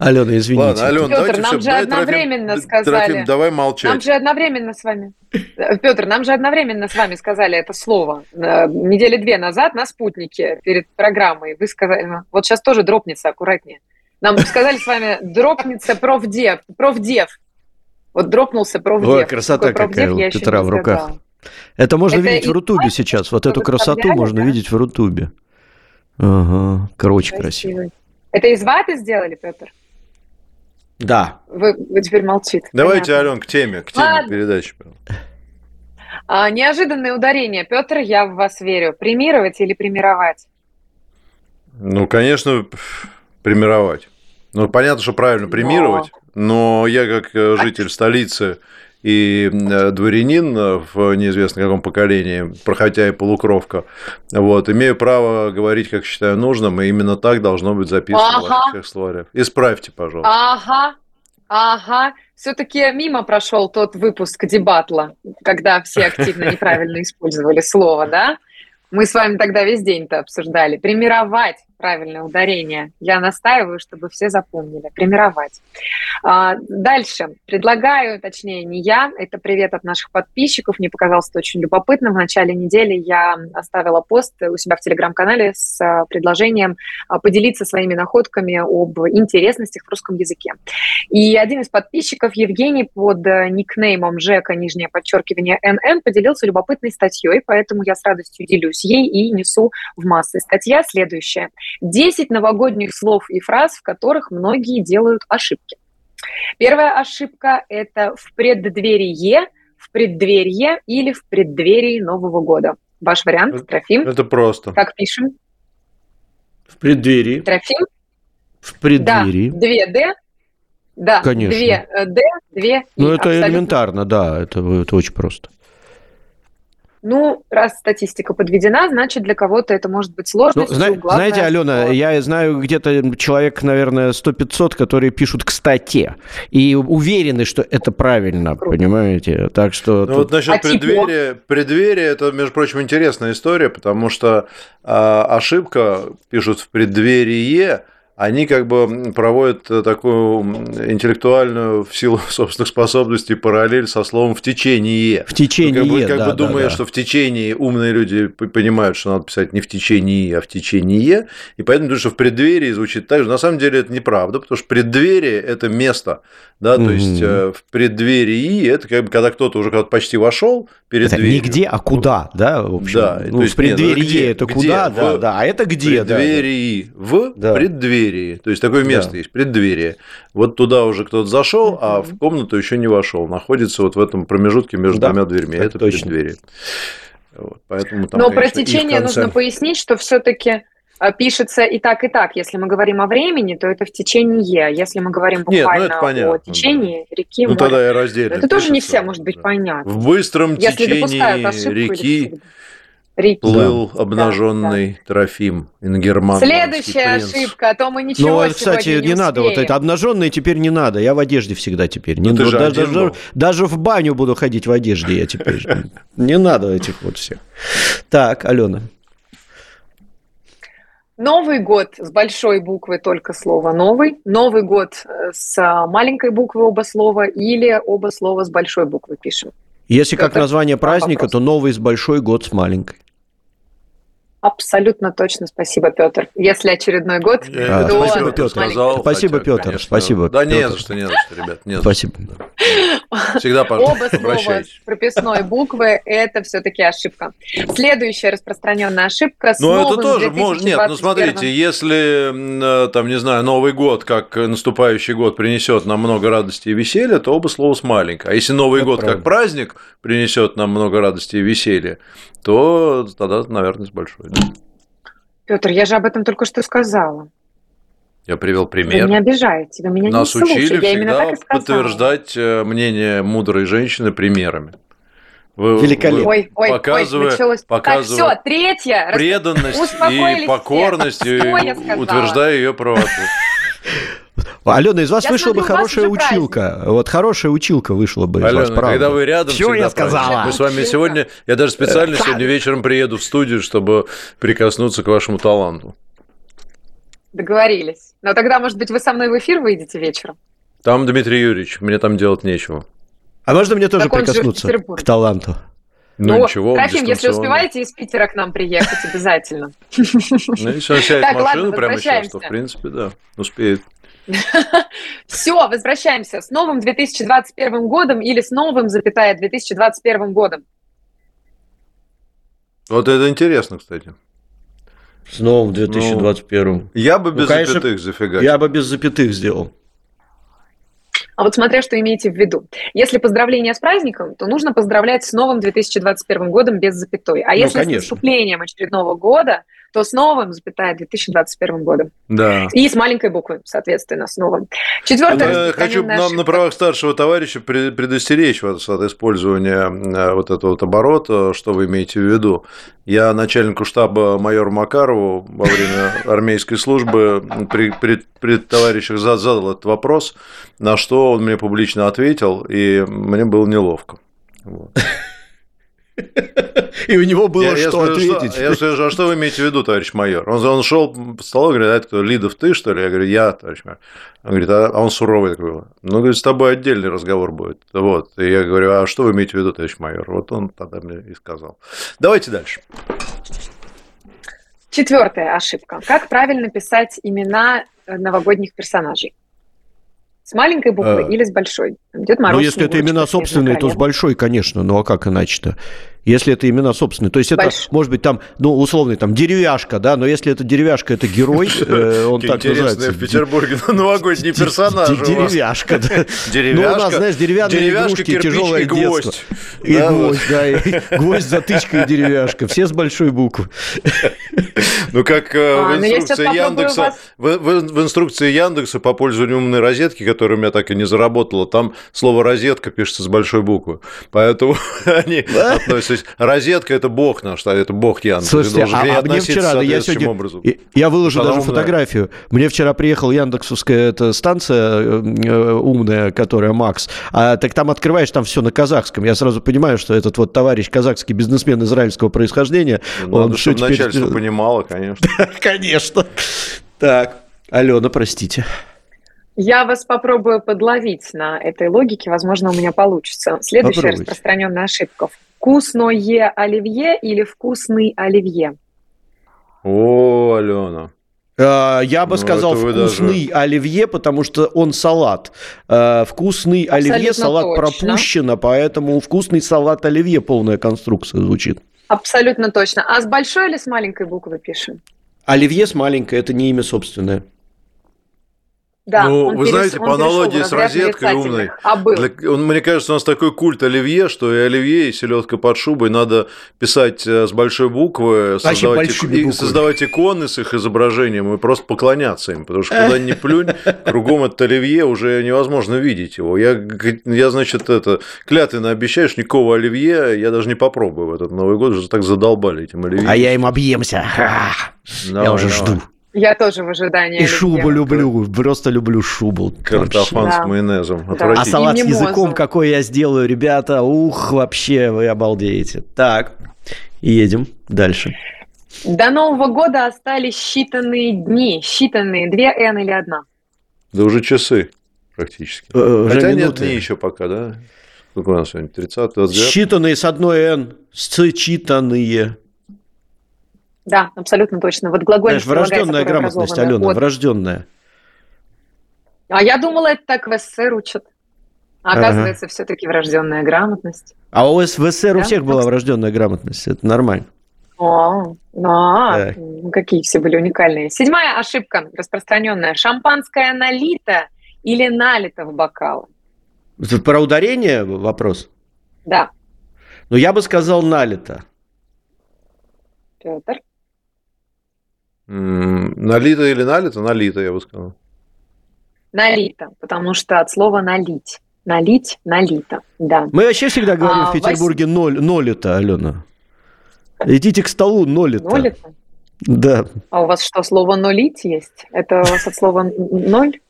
[0.00, 0.66] Алена, извините.
[0.66, 3.06] Ладно, Алена, Пётр, давайте нам всё, же давай, одновременно Трофим, сказали.
[3.06, 4.02] Трофим, давай Нам молчать.
[4.02, 9.18] же одновременно с вами, Петр, нам же одновременно с вами сказали это слово э, недели
[9.18, 11.54] две назад на спутнике перед программой.
[11.60, 13.80] Вы сказали, ну, вот сейчас тоже дропнется, аккуратнее.
[14.22, 17.38] Нам сказали с вами дропнется профдев, профдев.
[18.14, 19.10] Вот дропнулся профдев.
[19.10, 21.00] Ой, красота Такой профдев какая у я еще Петра в руках.
[21.00, 21.20] сказала.
[21.76, 23.32] Это можно Это видеть в Рутубе сейчас.
[23.32, 24.46] Вот эту красоту можно да?
[24.46, 25.30] видеть в Рутубе.
[26.18, 27.72] Ага, короче красиво.
[27.74, 27.90] Красивый.
[28.32, 29.72] Это из ваты сделали, Петр?
[31.00, 31.40] Да.
[31.48, 32.68] Вы, вы теперь молчите.
[32.72, 33.30] Давайте, Понятно.
[33.30, 34.28] Ален, к теме, к теме Ладно.
[34.28, 34.74] передачи.
[36.26, 37.64] А, неожиданное ударение.
[37.64, 38.92] Петр, я в вас верю.
[38.92, 40.46] Премировать или премировать?
[41.78, 42.66] Ну, конечно,
[43.42, 44.08] премировать.
[44.52, 48.58] Ну, понятно, что правильно премировать, но, но я как э, житель столицы
[49.02, 50.54] и э, дворянин
[50.92, 53.84] в неизвестно каком поколении, проходя и полукровка,
[54.32, 58.46] вот, имею право говорить, как считаю нужным, и именно так должно быть записано ага.
[58.46, 59.26] в ваших словарях.
[59.32, 60.30] Исправьте, пожалуйста.
[60.32, 60.94] Ага,
[61.48, 62.14] ага.
[62.34, 68.38] Все-таки мимо прошел тот выпуск дебатла, когда все активно неправильно использовали слово, да?
[68.90, 70.76] Мы с вами тогда весь день-то обсуждали.
[70.76, 72.92] Примировать правильное ударение.
[73.00, 74.90] Я настаиваю, чтобы все запомнили.
[74.94, 75.60] Примировать.
[76.22, 77.28] А, дальше.
[77.46, 80.78] Предлагаю, точнее, не я, это привет от наших подписчиков.
[80.78, 82.10] Мне показалось это очень любопытно.
[82.10, 86.76] В начале недели я оставила пост у себя в телеграм-канале с а, предложением
[87.08, 90.52] а, поделиться своими находками об интересностях в русском языке.
[91.08, 97.40] И один из подписчиков, Евгений, под э, никнеймом Жека, нижнее подчеркивание НН, поделился любопытной статьей,
[97.44, 100.40] поэтому я с радостью делюсь ей и несу в массы.
[100.40, 101.48] Статья следующая.
[101.80, 105.76] 10 новогодних слов и фраз, в которых многие делают ошибки.
[106.58, 109.46] Первая ошибка– это в преддверие,
[109.76, 112.74] в преддверие или в преддверии Нового года.
[113.00, 114.06] Ваш вариант, Трофим?
[114.06, 114.72] Это просто.
[114.72, 115.30] Как пишем?
[116.68, 117.40] В преддверии.
[117.40, 117.86] Трофим?
[118.60, 119.50] В преддверии.
[119.50, 120.14] Да, две «д»,
[120.96, 121.58] да, Конечно.
[121.58, 122.82] две «д», две «и».
[122.96, 125.48] Ну, это элементарно, да, это, это очень просто.
[127.02, 130.76] Ну, раз статистика подведена, значит, для кого-то это может быть Ну, сложностью.
[130.76, 136.14] зна- Главное, знаете, Алена, что- я знаю где-то человек, наверное, 100-500, которые пишут «кстати»,
[136.50, 138.76] и уверены, что это правильно, Круто.
[138.76, 139.48] понимаете?
[139.54, 140.00] Так что...
[140.00, 144.48] Ну тут- вот насчет А преддверия, преддверия, это, между прочим, интересная история, потому что
[144.84, 147.84] а, ошибка, пишут в преддверие,
[148.20, 150.42] они как бы проводят такую
[150.90, 155.24] интеллектуальную, в силу собственных способностей, параллель со словом «в течение».
[155.26, 156.70] В течение, Ну, как бы, как да, бы да, думая, да.
[156.70, 161.28] что в течение умные люди понимают, что надо писать не в течение, а в течение,
[161.56, 163.28] и поэтому думают, что в преддверии звучит так же.
[163.28, 166.20] На самом деле это неправда, потому что преддверие– это место,
[166.60, 166.92] да, то Мгм.
[166.92, 171.16] есть э, в преддверии это как бы когда кто-то уже когда почти вошел перед Это
[171.16, 171.32] дверью.
[171.32, 173.00] не где, а куда, да, в общем.
[173.00, 174.30] Да, ну, то есть, в преддверии нет, ну, где?
[174.30, 174.54] это Где?
[174.54, 176.16] куда, да, В да, а это где, да, да.
[176.16, 177.54] преддверии, в Да.
[178.10, 178.36] Преддверии.
[178.36, 179.18] То есть такое место Да.
[179.18, 179.96] есть, преддверие.
[180.34, 183.26] Вот туда уже кто-то зашел, а в комнату еще не вошел.
[183.28, 185.56] Находится вот в этом промежутке между Да, двумя дверьми.
[185.56, 186.00] Это точно.
[186.10, 186.36] преддверие.
[187.36, 189.20] Вот, поэтому там, Но конечно, про течение конце.
[189.20, 190.62] нужно пояснить, что все-таки
[191.16, 192.32] пишется и так, и так.
[192.36, 194.74] Если мы говорим о времени, то это в течение.
[194.74, 197.92] Если мы говорим Нет, ну, это буквально понятно, о течении реки, Ну моря, тогда я
[197.94, 198.34] раздельно.
[198.34, 198.96] это тоже не пишется.
[198.98, 199.42] все может быть Да.
[199.42, 199.90] понятно.
[199.90, 202.40] В быстром Если течении ошибку или
[203.20, 206.38] реки плыл обнаженный Трофим Ингерман.
[206.38, 209.42] Следующая ошибка, а то мы ничего Ну, кстати, сегодня не, надо.
[209.42, 210.98] Вот это обнаженные теперь не надо.
[210.98, 212.18] Я в одежде всегда теперь.
[212.18, 215.26] Не, Ну, ты вот же даже, даже, даже в баню буду ходить в одежде я
[215.26, 215.66] теперь.
[216.16, 217.38] Не надо этих вот всех.
[218.08, 218.80] Так, Алена.
[221.20, 226.64] Новый год с большой буквы только слово «новый», Новый год э, с а, маленькой буквы
[226.64, 229.50] оба слова или оба слова с большой буквы пишем.
[229.86, 231.32] Если как название праздника, вопрос.
[231.32, 232.96] то новый с большой, год с маленькой.
[234.42, 236.28] Абсолютно точно, спасибо, Петр.
[236.34, 238.50] Если очередной год, Я то спасибо, Пётр.
[238.50, 240.72] сказал, Спасибо, хотя, Пётр, конечно, спасибо, Да не Пётр.
[240.72, 241.60] за что, не за что, ребят.
[241.66, 242.12] Не за Спасибо.
[242.24, 243.38] что.
[243.38, 247.32] Всегда, пожалуйста, Оба слова с прописной буквы– это все-таки ошибка.
[247.74, 250.62] Следующая распространенная ошибка с Ну, это тоже может.
[250.64, 250.96] Нет, ну 2021.
[250.96, 256.70] смотрите, если, э, там, не знаю, Новый год, как наступающий год, принесет нам много радости
[256.70, 258.30] и веселья, то оба слова с маленькой.
[258.30, 259.16] А если Новый Это год правда.
[259.16, 261.98] как праздник принесет нам много радости и веселья,
[262.42, 264.26] то тогда, наверное, с большой.
[264.30, 264.40] да.
[265.46, 267.28] Петр, я же об этом только что сказала.
[268.26, 269.06] Я привел Вы пример.
[269.06, 270.64] меня обижаете, вы меня Нас не слушаете.
[270.76, 271.58] учили Я всегда так и сказала.
[271.60, 274.74] подтверждать э, мнение мудрой женщины примерами.
[275.56, 276.24] Вы- Великолепно.
[276.24, 277.62] вы Ой, ой, показывая- ой, началось.
[277.64, 279.10] показывая Так, все, третья.
[279.12, 281.38] Преданность и покорность, и
[281.96, 283.06] утверждая ее правоту.
[284.64, 286.38] Алена, из вас Я вышла бы смотрю, вас хорошая уже праздник.
[286.38, 286.82] училка.
[286.86, 288.90] Вот хорошая училка вышла бы из вас, Алена, правда.
[288.90, 289.90] когда вы рядом, всегда я праздник.
[289.92, 290.44] сказала?
[290.46, 290.90] Мы с вами Училка.
[290.90, 294.06] сегодня, я даже специально сегодня вечером приеду в студию, чтобы
[294.38, 295.94] прикоснуться к вашему таланту.
[297.32, 298.14] Договорились.
[298.22, 300.36] Но тогда, может быть, вы со мной в эфир выйдете вечером?
[300.82, 302.84] Там Дмитрий Юрьевич, мне там делать нечего.
[303.44, 305.56] А можно мне тоже прикоснуться к таланту?
[306.18, 309.70] Ну, ничего, он Трофим, если успеваете из Питера к нам приехать, обязательно.
[309.96, 313.80] Ну, если он сядет Так, в машину ладно, прямо сейчас, то, в принципе, да, успеет.
[315.26, 316.40] Все, возвращаемся.
[316.40, 320.64] С новым 2021 годом или с новым, запятая, 2021 годом.
[322.88, 324.14] Вот это интересно, кстати.
[325.30, 326.90] С новым 2021.
[326.94, 328.40] Я бы Ну, без конечно, запятых зафигачил.
[328.42, 329.72] Я бы без запятых сделал.
[331.36, 332.66] А вот смотря, что имеете в виду.
[332.92, 337.42] Если поздравление с праздником, то нужно поздравлять с новым 2021 годом без запятой.
[337.42, 338.00] А Ну, если конечно.
[338.00, 339.62] с наступлением очередного года,
[339.92, 342.10] то с новым, запятая, 2021 годом.
[342.28, 342.68] Да.
[342.72, 344.66] И с маленькой буквы, соответственно, с новым.
[345.04, 345.66] Четвертое.
[345.68, 346.44] Я хочу нам на ошибка.
[346.44, 351.86] правах старшего товарища пред- предостеречь вас от использования э, вот этого вот оборота, что вы
[351.86, 352.64] имеете в виду.
[353.06, 359.72] Я начальнику штаба майору Макарову во время армейской службы при, при- при товарищах за- задал
[359.72, 360.34] этот вопрос,
[360.78, 364.18] на что он мне публично ответил, и мне было неловко.
[364.64, 364.90] Вот.
[367.08, 368.58] И у него было Я- я что спрашиваю, ответить.
[368.58, 370.48] я спрашиваю, а что вы имеете в виду, товарищ майор?
[370.48, 373.02] Он, он шел по столу, говорит, а это кто, Лидов, ты, что ли?
[373.02, 373.98] Я говорю, я, товарищ майор.
[374.42, 375.82] Он говорит, а, а он суровый такой.
[376.02, 377.82] Ну, говорит, с тобой отдельный разговор будет.
[377.92, 378.30] Вот.
[378.38, 380.24] И я говорю, а что вы имеете в виду, товарищ майор?
[380.30, 381.78] Вот он тогда мне и сказал.
[382.18, 382.80] Давайте дальше.
[384.90, 386.00] Четвертая ошибка.
[386.06, 389.34] Как правильно писать имена э, новогодних персонажей?
[390.42, 391.96] С маленькой буквы Э, или с большой?
[392.12, 394.82] Дед Мороз, Ну, если это имена собственные, то с большой, конечно.
[394.82, 395.76] Ну, а как иначе-то?
[396.24, 397.30] Если это имена собственные.
[397.30, 400.64] То есть это, Больш- может быть, там, ну, условный, там, деревяшка, да, но если это
[400.64, 403.10] деревяшка, это герой, э, он так называется.
[403.12, 403.92] в Петербурге у
[405.18, 405.50] вас.
[405.50, 406.08] Деревяшка, да.
[406.20, 409.32] Ну, у Деревяшка, нас, знаешь, деревянные деревяшка, игрушки, тяжелое детство.
[409.82, 412.66] И гвоздь, да, и гвоздь, затычка и деревяшка.
[412.66, 413.68] Все с большой буквы.
[415.12, 420.24] Ну, как э, А, в ну, инструкции Яндекса, в инструкции Яндекса по пользованию умной розетки,
[420.24, 424.00] которая у меня так и не заработала, там слово розетка пишется с большой буквы.
[424.30, 426.09] Поэтому они относятся.
[426.38, 428.48] Розетка это бог наш, а это бог Яндекс.
[428.48, 430.62] Слушайте, а, а мне вчера, да, я сегодня, образом.
[430.94, 432.30] я выложил Она даже фотографию.
[432.50, 437.08] Мне вчера приехала яндексовская эта станция э, э, умная, которая Макс.
[437.32, 439.24] А так там открываешь, там все на казахском.
[439.24, 443.76] Я сразу понимаю, что этот вот товарищ казахский бизнесмен израильского происхождения, Надо, он всё чтобы
[443.76, 445.28] теперь- начальство понимало, конечно.
[445.60, 446.26] Конечно.
[446.98, 447.36] Так,
[447.70, 448.64] Алена, простите.
[449.56, 453.58] Я вас попробую подловить на этой логике, возможно, у меня получится.
[453.60, 454.22] Следующая Попробуйте.
[454.22, 455.28] распространенная ошибка.
[455.70, 458.76] Вкусное оливье или вкусный оливье?
[459.84, 461.10] О, Алена.
[461.58, 465.52] А, Я бы Ну, сказал вкусный оливье, потому что он салат.
[465.86, 467.76] А, Вкусный оливье, Абсолютно салат точно.
[467.76, 471.78] пропущено, поэтому вкусный салат оливье полная конструкция звучит.
[472.08, 473.04] Абсолютно точно.
[473.06, 475.02] А с большой или с маленькой буквы пишем?
[475.44, 477.42] Оливье с маленькой, это не имя собственное.
[479.10, 481.70] Да, Ну, вы переш- знаете, он по аналогии с розеткой умной.
[481.82, 482.14] А был.
[482.14, 485.76] Для- он- мне кажется, у нас такой культ оливье, что и оливье, и селедка под
[485.76, 486.46] шубой надо
[486.78, 489.50] писать э, с большой буквы, создавать, большими и- буквами.
[489.52, 493.68] создавать иконы с их изображением и просто поклоняться им, потому что куда ни плюнь,
[494.04, 496.56] кругом от оливье уже невозможно видеть его.
[496.56, 496.80] Я,
[497.24, 501.92] я значит, это клятвенно обещаешь, никакого оливье я даже не попробую в этот Новый год,
[501.94, 503.26] уже так задолбали этим оливье.
[503.28, 504.24] А я им объемся.
[505.32, 505.68] Я уже давай.
[505.96, 506.02] жду.
[506.32, 507.42] Я тоже в ожидании.
[507.42, 509.72] И шубу люблю, просто люблю шубу.
[509.82, 510.62] Картофан Да.
[510.62, 511.24] с майонезом.
[511.38, 511.52] Да.
[511.52, 516.02] А салат с языком какой я сделаю, ребята, ух, вообще вы обалдеете.
[516.14, 516.52] Так,
[517.20, 518.34] едем дальше.
[519.04, 521.80] До Нового года остались считанные дни.
[521.82, 522.50] Считанные.
[522.50, 523.42] Две N или одна?
[524.12, 524.90] Да уже часы
[525.36, 525.88] практически.
[525.94, 526.84] Э, уже Хотя нет минуты.
[526.84, 527.74] дней еще пока, да?
[528.32, 528.88] Сколько у нас сегодня?
[528.88, 532.56] 30 29 Считанные с одной «н», считанные.
[534.04, 535.10] Да, абсолютно точно.
[535.10, 537.86] Вот глагольность Знаешь, врожденная грамотность, Алена, от- врожденная.
[539.48, 541.24] А я думала, это так в СССР учат.
[542.02, 542.20] А Ага.
[542.20, 544.34] оказывается, все-таки врожденная грамотность.
[544.50, 547.46] А у СССР у Да, всех была врожденная грамотность, это нормально.
[547.98, 551.10] О, а, ну, какие все были уникальные.
[551.10, 552.94] Седьмая ошибка распространенная.
[552.94, 554.48] Шампанское налито
[554.82, 556.24] или налито в бокалы?
[556.98, 558.70] Это про ударение вопрос?
[559.26, 559.50] Да,
[560.30, 561.64] Ну, я бы сказал налито.
[563.42, 563.80] Петр.
[565.50, 567.20] Налито или налито?
[567.20, 568.14] Налито, я бы сказал.
[569.32, 571.60] Налито, потому что от слова налить.
[571.84, 573.48] Налить, налито, да.
[573.52, 576.44] Мы вообще всегда говорим А, в Петербурге ноль, нолито, Алена.
[577.44, 578.68] Идите к столу, нолито.
[578.68, 579.14] Нолито?
[579.60, 580.04] Да.
[580.30, 582.06] А у вас что, слово нулить есть?
[582.12, 583.80] Это у вас от слова ноль?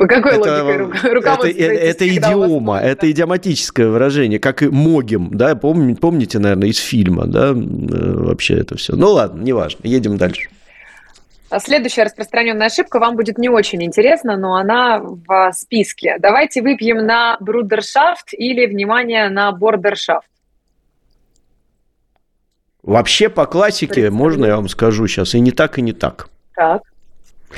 [0.00, 3.86] Вы какой Это, логикой ру- это, руководствуетесь, это когда у вас идиома, ноль, это идиоматическое
[3.86, 8.96] выражение, как и могим, да, Помни- помните, наверное, из фильма, да, э, вообще это все.
[8.96, 10.48] Ну ладно, неважно, едем дальше.
[11.50, 16.16] А Следующая распространенная ошибка вам будет не очень интересна, но она в списке.
[16.18, 20.26] Давайте выпьем на брудершафт или, внимание, на бордершафт.
[22.82, 26.30] Вообще по классике, можно я вам скажу сейчас, и не так, и не так.
[26.56, 26.80] Так.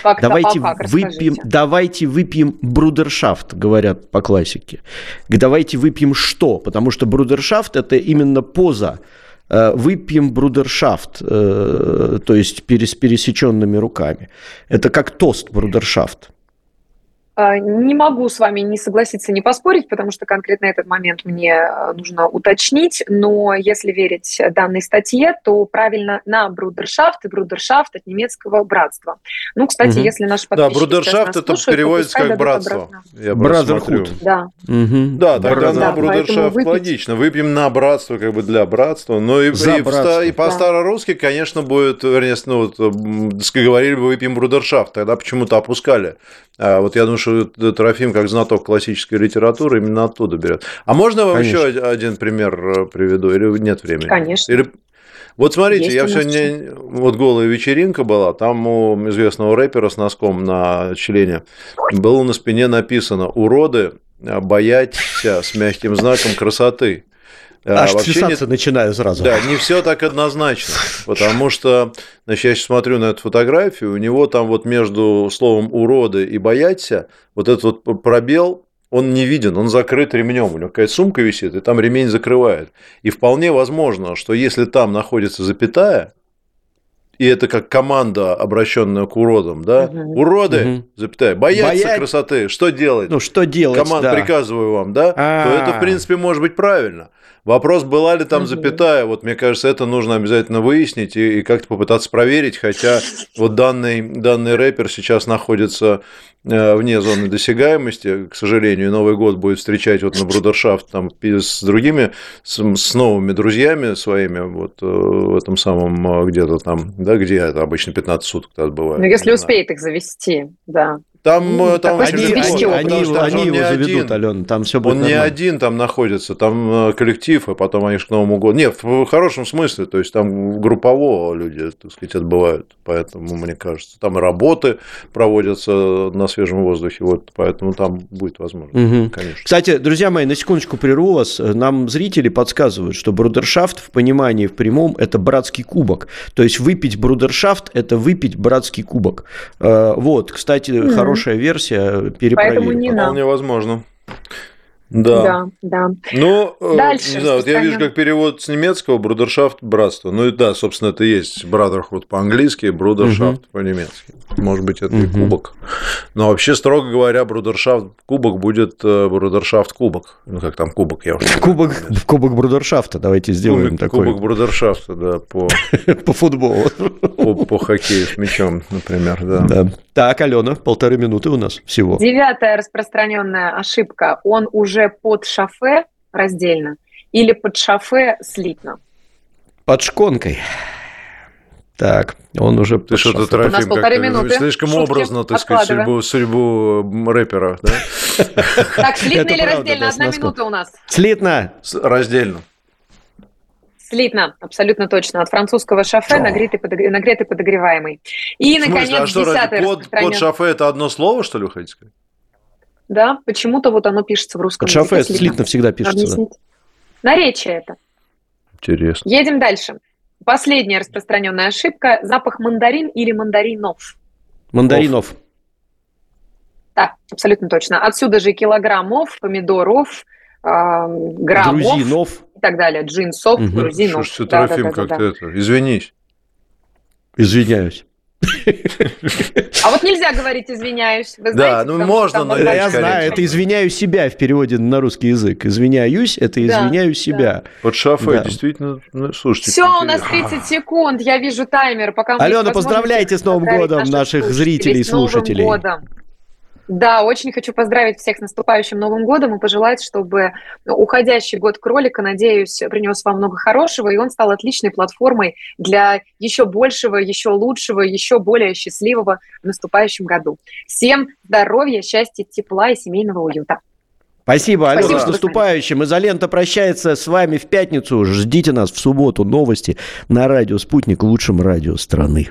[0.03, 1.41] Как-то Давайте как, выпьем, расскажите.
[1.45, 4.81] давайте выпьем брудершафт, говорят по классике.
[5.29, 6.59] Давайте выпьем что?
[6.59, 9.01] Потому что брудершафт это именно поза.
[9.49, 14.29] Э, Выпьем брудершафт, э, то есть перес- пересеченными руками.
[14.69, 16.31] Это как тост брудершафт.
[17.35, 21.55] А, не могу с вами не согласиться, не поспорить, потому что конкретно этот момент мне
[21.55, 28.07] э, нужно уточнить, но если верить данной статье, то правильно на брудершафт и брудершафт от
[28.07, 29.19] немецкого братства.
[29.55, 30.01] Ну, кстати, угу.
[30.01, 32.91] если наши подписчики Да, брудершафт это слушают, переводится как братство.
[33.15, 34.11] Я Brotherhood.
[34.21, 34.49] Да.
[34.69, 35.19] Угу.
[35.19, 37.15] Да, тогда да, на брудершафт логично.
[37.15, 39.21] Выпьем на братство, как бы для братства.
[39.21, 40.23] Но и, и, братство.
[40.23, 42.79] и по-старорусски, конечно, будет, вернее, ну, вот,
[43.55, 46.17] говорили бы выпьем брудершафт, тогда почему-то опускали.
[46.59, 50.65] А вот я думаю, что Трофим, как знаток классической литературы, именно оттуда берет.
[50.85, 53.31] А можно вам еще один пример э, приведу?
[53.31, 54.09] Или нет времени?
[54.09, 54.53] Конечно.
[54.53, 54.71] Или...
[55.39, 56.71] Вот смотрите, Есть я все не...
[56.75, 61.43] Вот голая вечеринка была, там у известного рэпера с носком на члене
[61.91, 67.05] было на спине написано «Уроды, боятся с мягким знаком красоты».
[67.65, 69.23] Аж Вообще чесаться не, начинаю сразу.
[69.23, 70.75] Да, не все так однозначно,
[71.07, 71.93] потому что,
[72.27, 76.39] значит, я сейчас смотрю на эту фотографию, у него там вот между словом «уроды» и
[76.39, 81.23] «бояться» вот этот вот пробел, он не виден, он закрыт ремнем, у него какая-то сумка
[81.23, 82.73] висит, и там ремень закрывает.
[83.03, 86.15] И вполне возможно, что если там находится запятая,
[87.19, 89.85] и это как команда, обращенная к уродам, да?
[89.85, 90.21] Угу.
[90.21, 90.89] Уроды, угу.
[90.97, 91.99] запятая, боятся Боять...
[91.99, 93.11] красоты, что делать?
[93.11, 94.15] Ну, что делать, Команд, да.
[94.15, 95.13] приказываю вам, да?
[95.17, 95.45] А-а-а.
[95.45, 97.11] То это, в принципе, может быть правильно.
[97.45, 101.67] Вопрос, была ли там запятая, вот мне кажется, это нужно обязательно выяснить и, и как-то
[101.67, 103.01] попытаться проверить, хотя
[103.37, 106.03] вот данный, данный рэпер сейчас находится
[106.45, 112.13] вне зоны досягаемости, к сожалению, Новый год будет встречать вот на Брудершафт там с другими,
[112.43, 117.37] с, с новыми друзьями своими, вот э, в этом самом э, где-то там, да, где
[117.37, 119.01] это обычно 15 суток отбывает.
[119.01, 120.99] Ну, если успеет их завести, да.
[121.23, 124.13] Там, ну, там они, они, они, они, его, они его заведут, один.
[124.13, 125.21] Алена, там все будет Он нормально.
[125.21, 128.59] не один там находится, там э, коллектив, а потом они к Новому году.
[128.59, 134.01] Нет, в хорошем смысле, то есть там группово люди, так сказать, отбывают, поэтому, мне кажется,
[134.01, 134.79] там и работы
[135.13, 139.11] проводятся на свежем воздухе, вот, поэтому там будет возможность, угу.
[139.11, 139.45] конечно.
[139.45, 144.55] Кстати, друзья мои, на секундочку прерву вас, нам зрители подсказывают, что брудершафт в понимании в
[144.55, 149.27] прямом– это братский кубок, то есть выпить брудершафт– это выпить братский кубок.
[149.61, 152.37] Э, вот, кстати, хороший хорошая версия, перепроверим.
[152.37, 153.85] Поэтому не Вполне возможно.
[154.93, 155.23] Да.
[155.23, 155.91] Да, да.
[156.13, 160.11] Ну, э, Дальше, не знаю, вот я вижу, как перевод с немецкого брудершафт братство.
[160.11, 163.47] Ну и да, собственно, это есть brotherhood по-английски, брудершафт угу.
[163.53, 164.13] по-немецки.
[164.37, 165.05] Может быть, это угу.
[165.05, 165.55] и кубок.
[166.15, 170.21] Но вообще, строго говоря, брудершафт кубок будет э, брудершафт кубок.
[170.27, 171.73] Ну, как там кубок, я уже Кубок,
[172.07, 174.07] кубок брудершафта, давайте сделаем кубок, такой.
[174.07, 175.49] Кубок брудершафта, да, по...
[176.05, 176.65] По футболу.
[177.01, 179.41] По, по хоккею с мячом, например, да.
[179.41, 179.73] да.
[179.95, 181.99] Так, Алена, полторы минуты у нас всего.
[181.99, 184.21] Девятая распространенная ошибка.
[184.25, 186.77] Он уже под шафе раздельно
[187.13, 188.79] или под шафе слитно?
[189.65, 190.39] Под шконкой.
[191.77, 194.37] Так, он уже Ты что-то, Трофим, минуты.
[194.37, 197.73] слишком Шутки образно, так сказать, судьбу, судьбу рэпера, да?
[198.77, 199.89] Так, слитно или раздельно?
[199.89, 200.73] Одна минута у нас.
[200.87, 201.53] Слитно.
[201.75, 202.43] Раздельно.
[203.79, 205.23] Слитно, абсолютно точно.
[205.23, 206.91] От французского шафе нагретый, подогр...
[206.91, 208.01] нагретый подогреваемый.
[208.39, 211.73] И, наконец, а что, десятый под, под шафе это одно слово, что ли, вы хотите
[211.73, 211.95] сказать?
[212.93, 214.97] Да, почему-то вот оно пишется в русском под языке.
[214.97, 216.17] Шафе слитно всегда пишется.
[216.17, 216.25] Да.
[217.03, 217.77] Наречие это.
[218.55, 219.09] Интересно.
[219.09, 219.79] Едем дальше.
[220.25, 223.97] Последняя распространенная ошибка– запах мандарин или мандаринов.
[224.53, 225.15] Мандаринов.
[226.77, 227.83] Да, абсолютно точно.
[227.83, 230.05] Отсюда же килограммов, помидоров,
[230.45, 231.63] э, граммов.
[231.63, 233.49] Грузинов так далее, джинсов, угу.
[233.49, 234.07] грузинов.
[234.07, 235.05] Слушайте, да, Трофим, да, да, как-то да.
[235.05, 235.95] это, извинись.
[237.17, 237.87] Извиняюсь.
[239.65, 241.15] А вот нельзя говорить «извиняюсь».
[241.19, 245.09] Вы знаете, да, ну можно, но я знаю, это «извиняю себя» в переводе на русский
[245.09, 245.47] язык.
[245.47, 247.33] «Извиняюсь»– это «извиняю да, себя».
[247.33, 247.51] Да.
[247.63, 248.25] Вот шафе, да.
[248.25, 249.51] действительно, ну, слушайте.
[249.51, 251.93] Все, у нас 30 секунд, я вижу таймер.
[251.93, 255.45] Пока Алена, поздравляйте с Новым годом наших зрителей и слушателей.
[255.45, 256.02] Новым годом.
[256.73, 260.33] Да, очень хочу поздравить всех с наступающим Новым годом и пожелать, чтобы
[260.65, 266.47] уходящий год кролика, надеюсь, принес вам много хорошего, и он стал отличной платформой для еще
[266.47, 270.39] большего, еще лучшего, еще более счастливого в наступающем году.
[270.67, 273.59] Всем здоровья, счастья, тепла и семейного уюта.
[274.23, 275.85] Спасибо, Алена, Спасибо, с наступающим.
[275.85, 278.03] Изолента прощается с вами в пятницу.
[278.07, 279.25] Ждите нас в субботу.
[279.25, 279.77] Новости
[280.09, 282.31] на радио «Спутник», лучшем радио страны.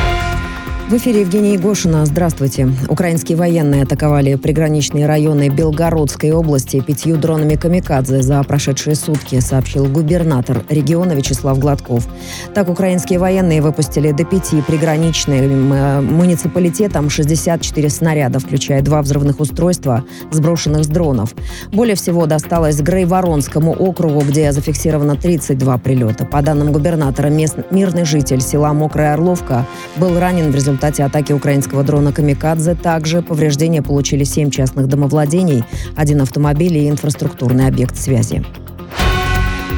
[0.91, 2.05] В эфире Евгения Егошина.
[2.05, 2.69] Здравствуйте.
[2.89, 10.65] Украинские военные атаковали приграничные районы Белгородской области пятью дронами «Камикадзе» за прошедшие сутки, сообщил губернатор
[10.67, 12.09] региона Вячеслав Гладков.
[12.53, 20.03] Так, украинские военные выпустили до пяти приграничным э, муниципалитетам 64 снаряда, включая два взрывных устройства,
[20.29, 21.33] сброшенных с дронов.
[21.71, 26.25] Более всего досталось Грейворонскому округу, где зафиксировано 32 прилета.
[26.25, 29.65] По данным губернатора, мест, мирный житель села Мокрая Орловка
[29.95, 35.63] был ранен в результате результате атаки украинского дрона «Камикадзе» также повреждения получили семь частных домовладений,
[35.95, 38.43] один автомобиль и инфраструктурный объект связи.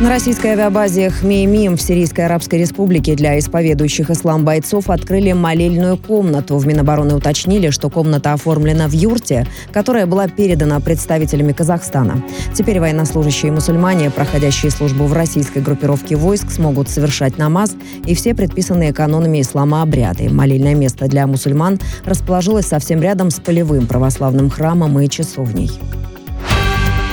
[0.03, 6.57] На российской авиабазе Хмеймим в Сирийской Арабской Республике для исповедующих ислам бойцов открыли молельную комнату.
[6.57, 12.21] В Минобороны уточнили, что комната оформлена в юрте, которая была передана представителями Казахстана.
[12.53, 17.73] Теперь военнослужащие мусульмане, проходящие службу в российской группировке войск, смогут совершать намаз
[18.05, 20.29] и все предписанные канонами ислама обряды.
[20.29, 25.71] Молельное место для мусульман расположилось совсем рядом с полевым православным храмом и часовней.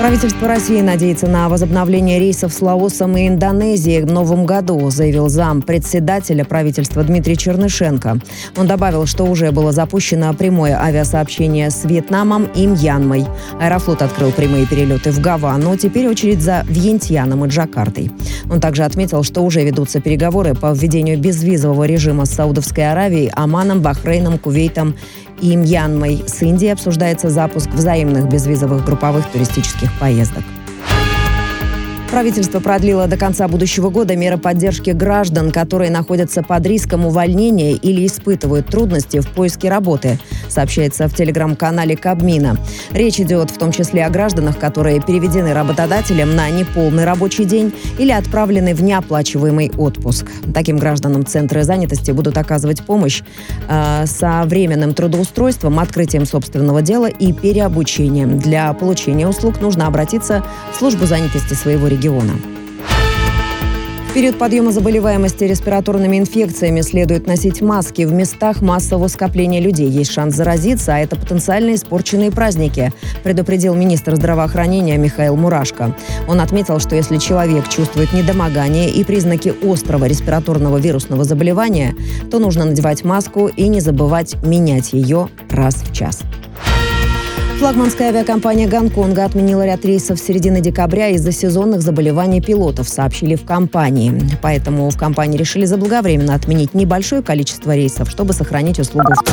[0.00, 5.60] Правительство России надеется на возобновление рейсов с Лаосом и Индонезией в новом году, заявил зам
[5.60, 8.18] председателя правительства Дмитрий Чернышенко.
[8.56, 13.26] Он добавил, что уже было запущено прямое авиасообщение с Вьетнамом и Мьянмой.
[13.60, 18.10] Аэрофлот открыл прямые перелеты в Гавану, теперь очередь за Вьентьяном и Джакартой.
[18.50, 23.82] Он также отметил, что уже ведутся переговоры по введению безвизового режима с Саудовской Аравией, Оманом,
[23.82, 24.96] Бахрейном, Кувейтом
[25.40, 26.24] и Мьянмой.
[26.26, 30.44] С Индией обсуждается запуск взаимных безвизовых групповых туристических поездок.
[32.10, 38.04] Правительство продлило до конца будущего года меры поддержки граждан, которые находятся под риском увольнения или
[38.04, 42.58] испытывают трудности в поиске работы, сообщается в телеграм-канале Кабмина.
[42.90, 48.10] Речь идет в том числе о гражданах, которые переведены работодателем на неполный рабочий день или
[48.10, 50.26] отправлены в неоплачиваемый отпуск.
[50.52, 53.22] Таким гражданам центры занятости будут оказывать помощь
[53.68, 58.40] э, со временным трудоустройством, открытием собственного дела и переобучением.
[58.40, 60.42] Для получения услуг нужно обратиться
[60.74, 62.32] в службу занятости своего региона региона.
[64.08, 69.88] В период подъема заболеваемости респираторными инфекциями следует носить маски в местах массового скопления людей.
[69.88, 72.92] Есть шанс заразиться, а это потенциально испорченные праздники,
[73.22, 75.94] предупредил министр здравоохранения Михаил Мурашко.
[76.26, 81.94] Он отметил, что если человек чувствует недомогание и признаки острого респираторного вирусного заболевания,
[82.32, 86.22] то нужно надевать маску и не забывать менять ее раз в час.
[87.60, 93.44] Флагманская авиакомпания Гонконга отменила ряд рейсов с середины декабря из-за сезонных заболеваний пилотов, сообщили в
[93.44, 94.18] компании.
[94.40, 99.22] Поэтому в компании решили заблаговременно отменить небольшое количество рейсов, чтобы сохранить услугу в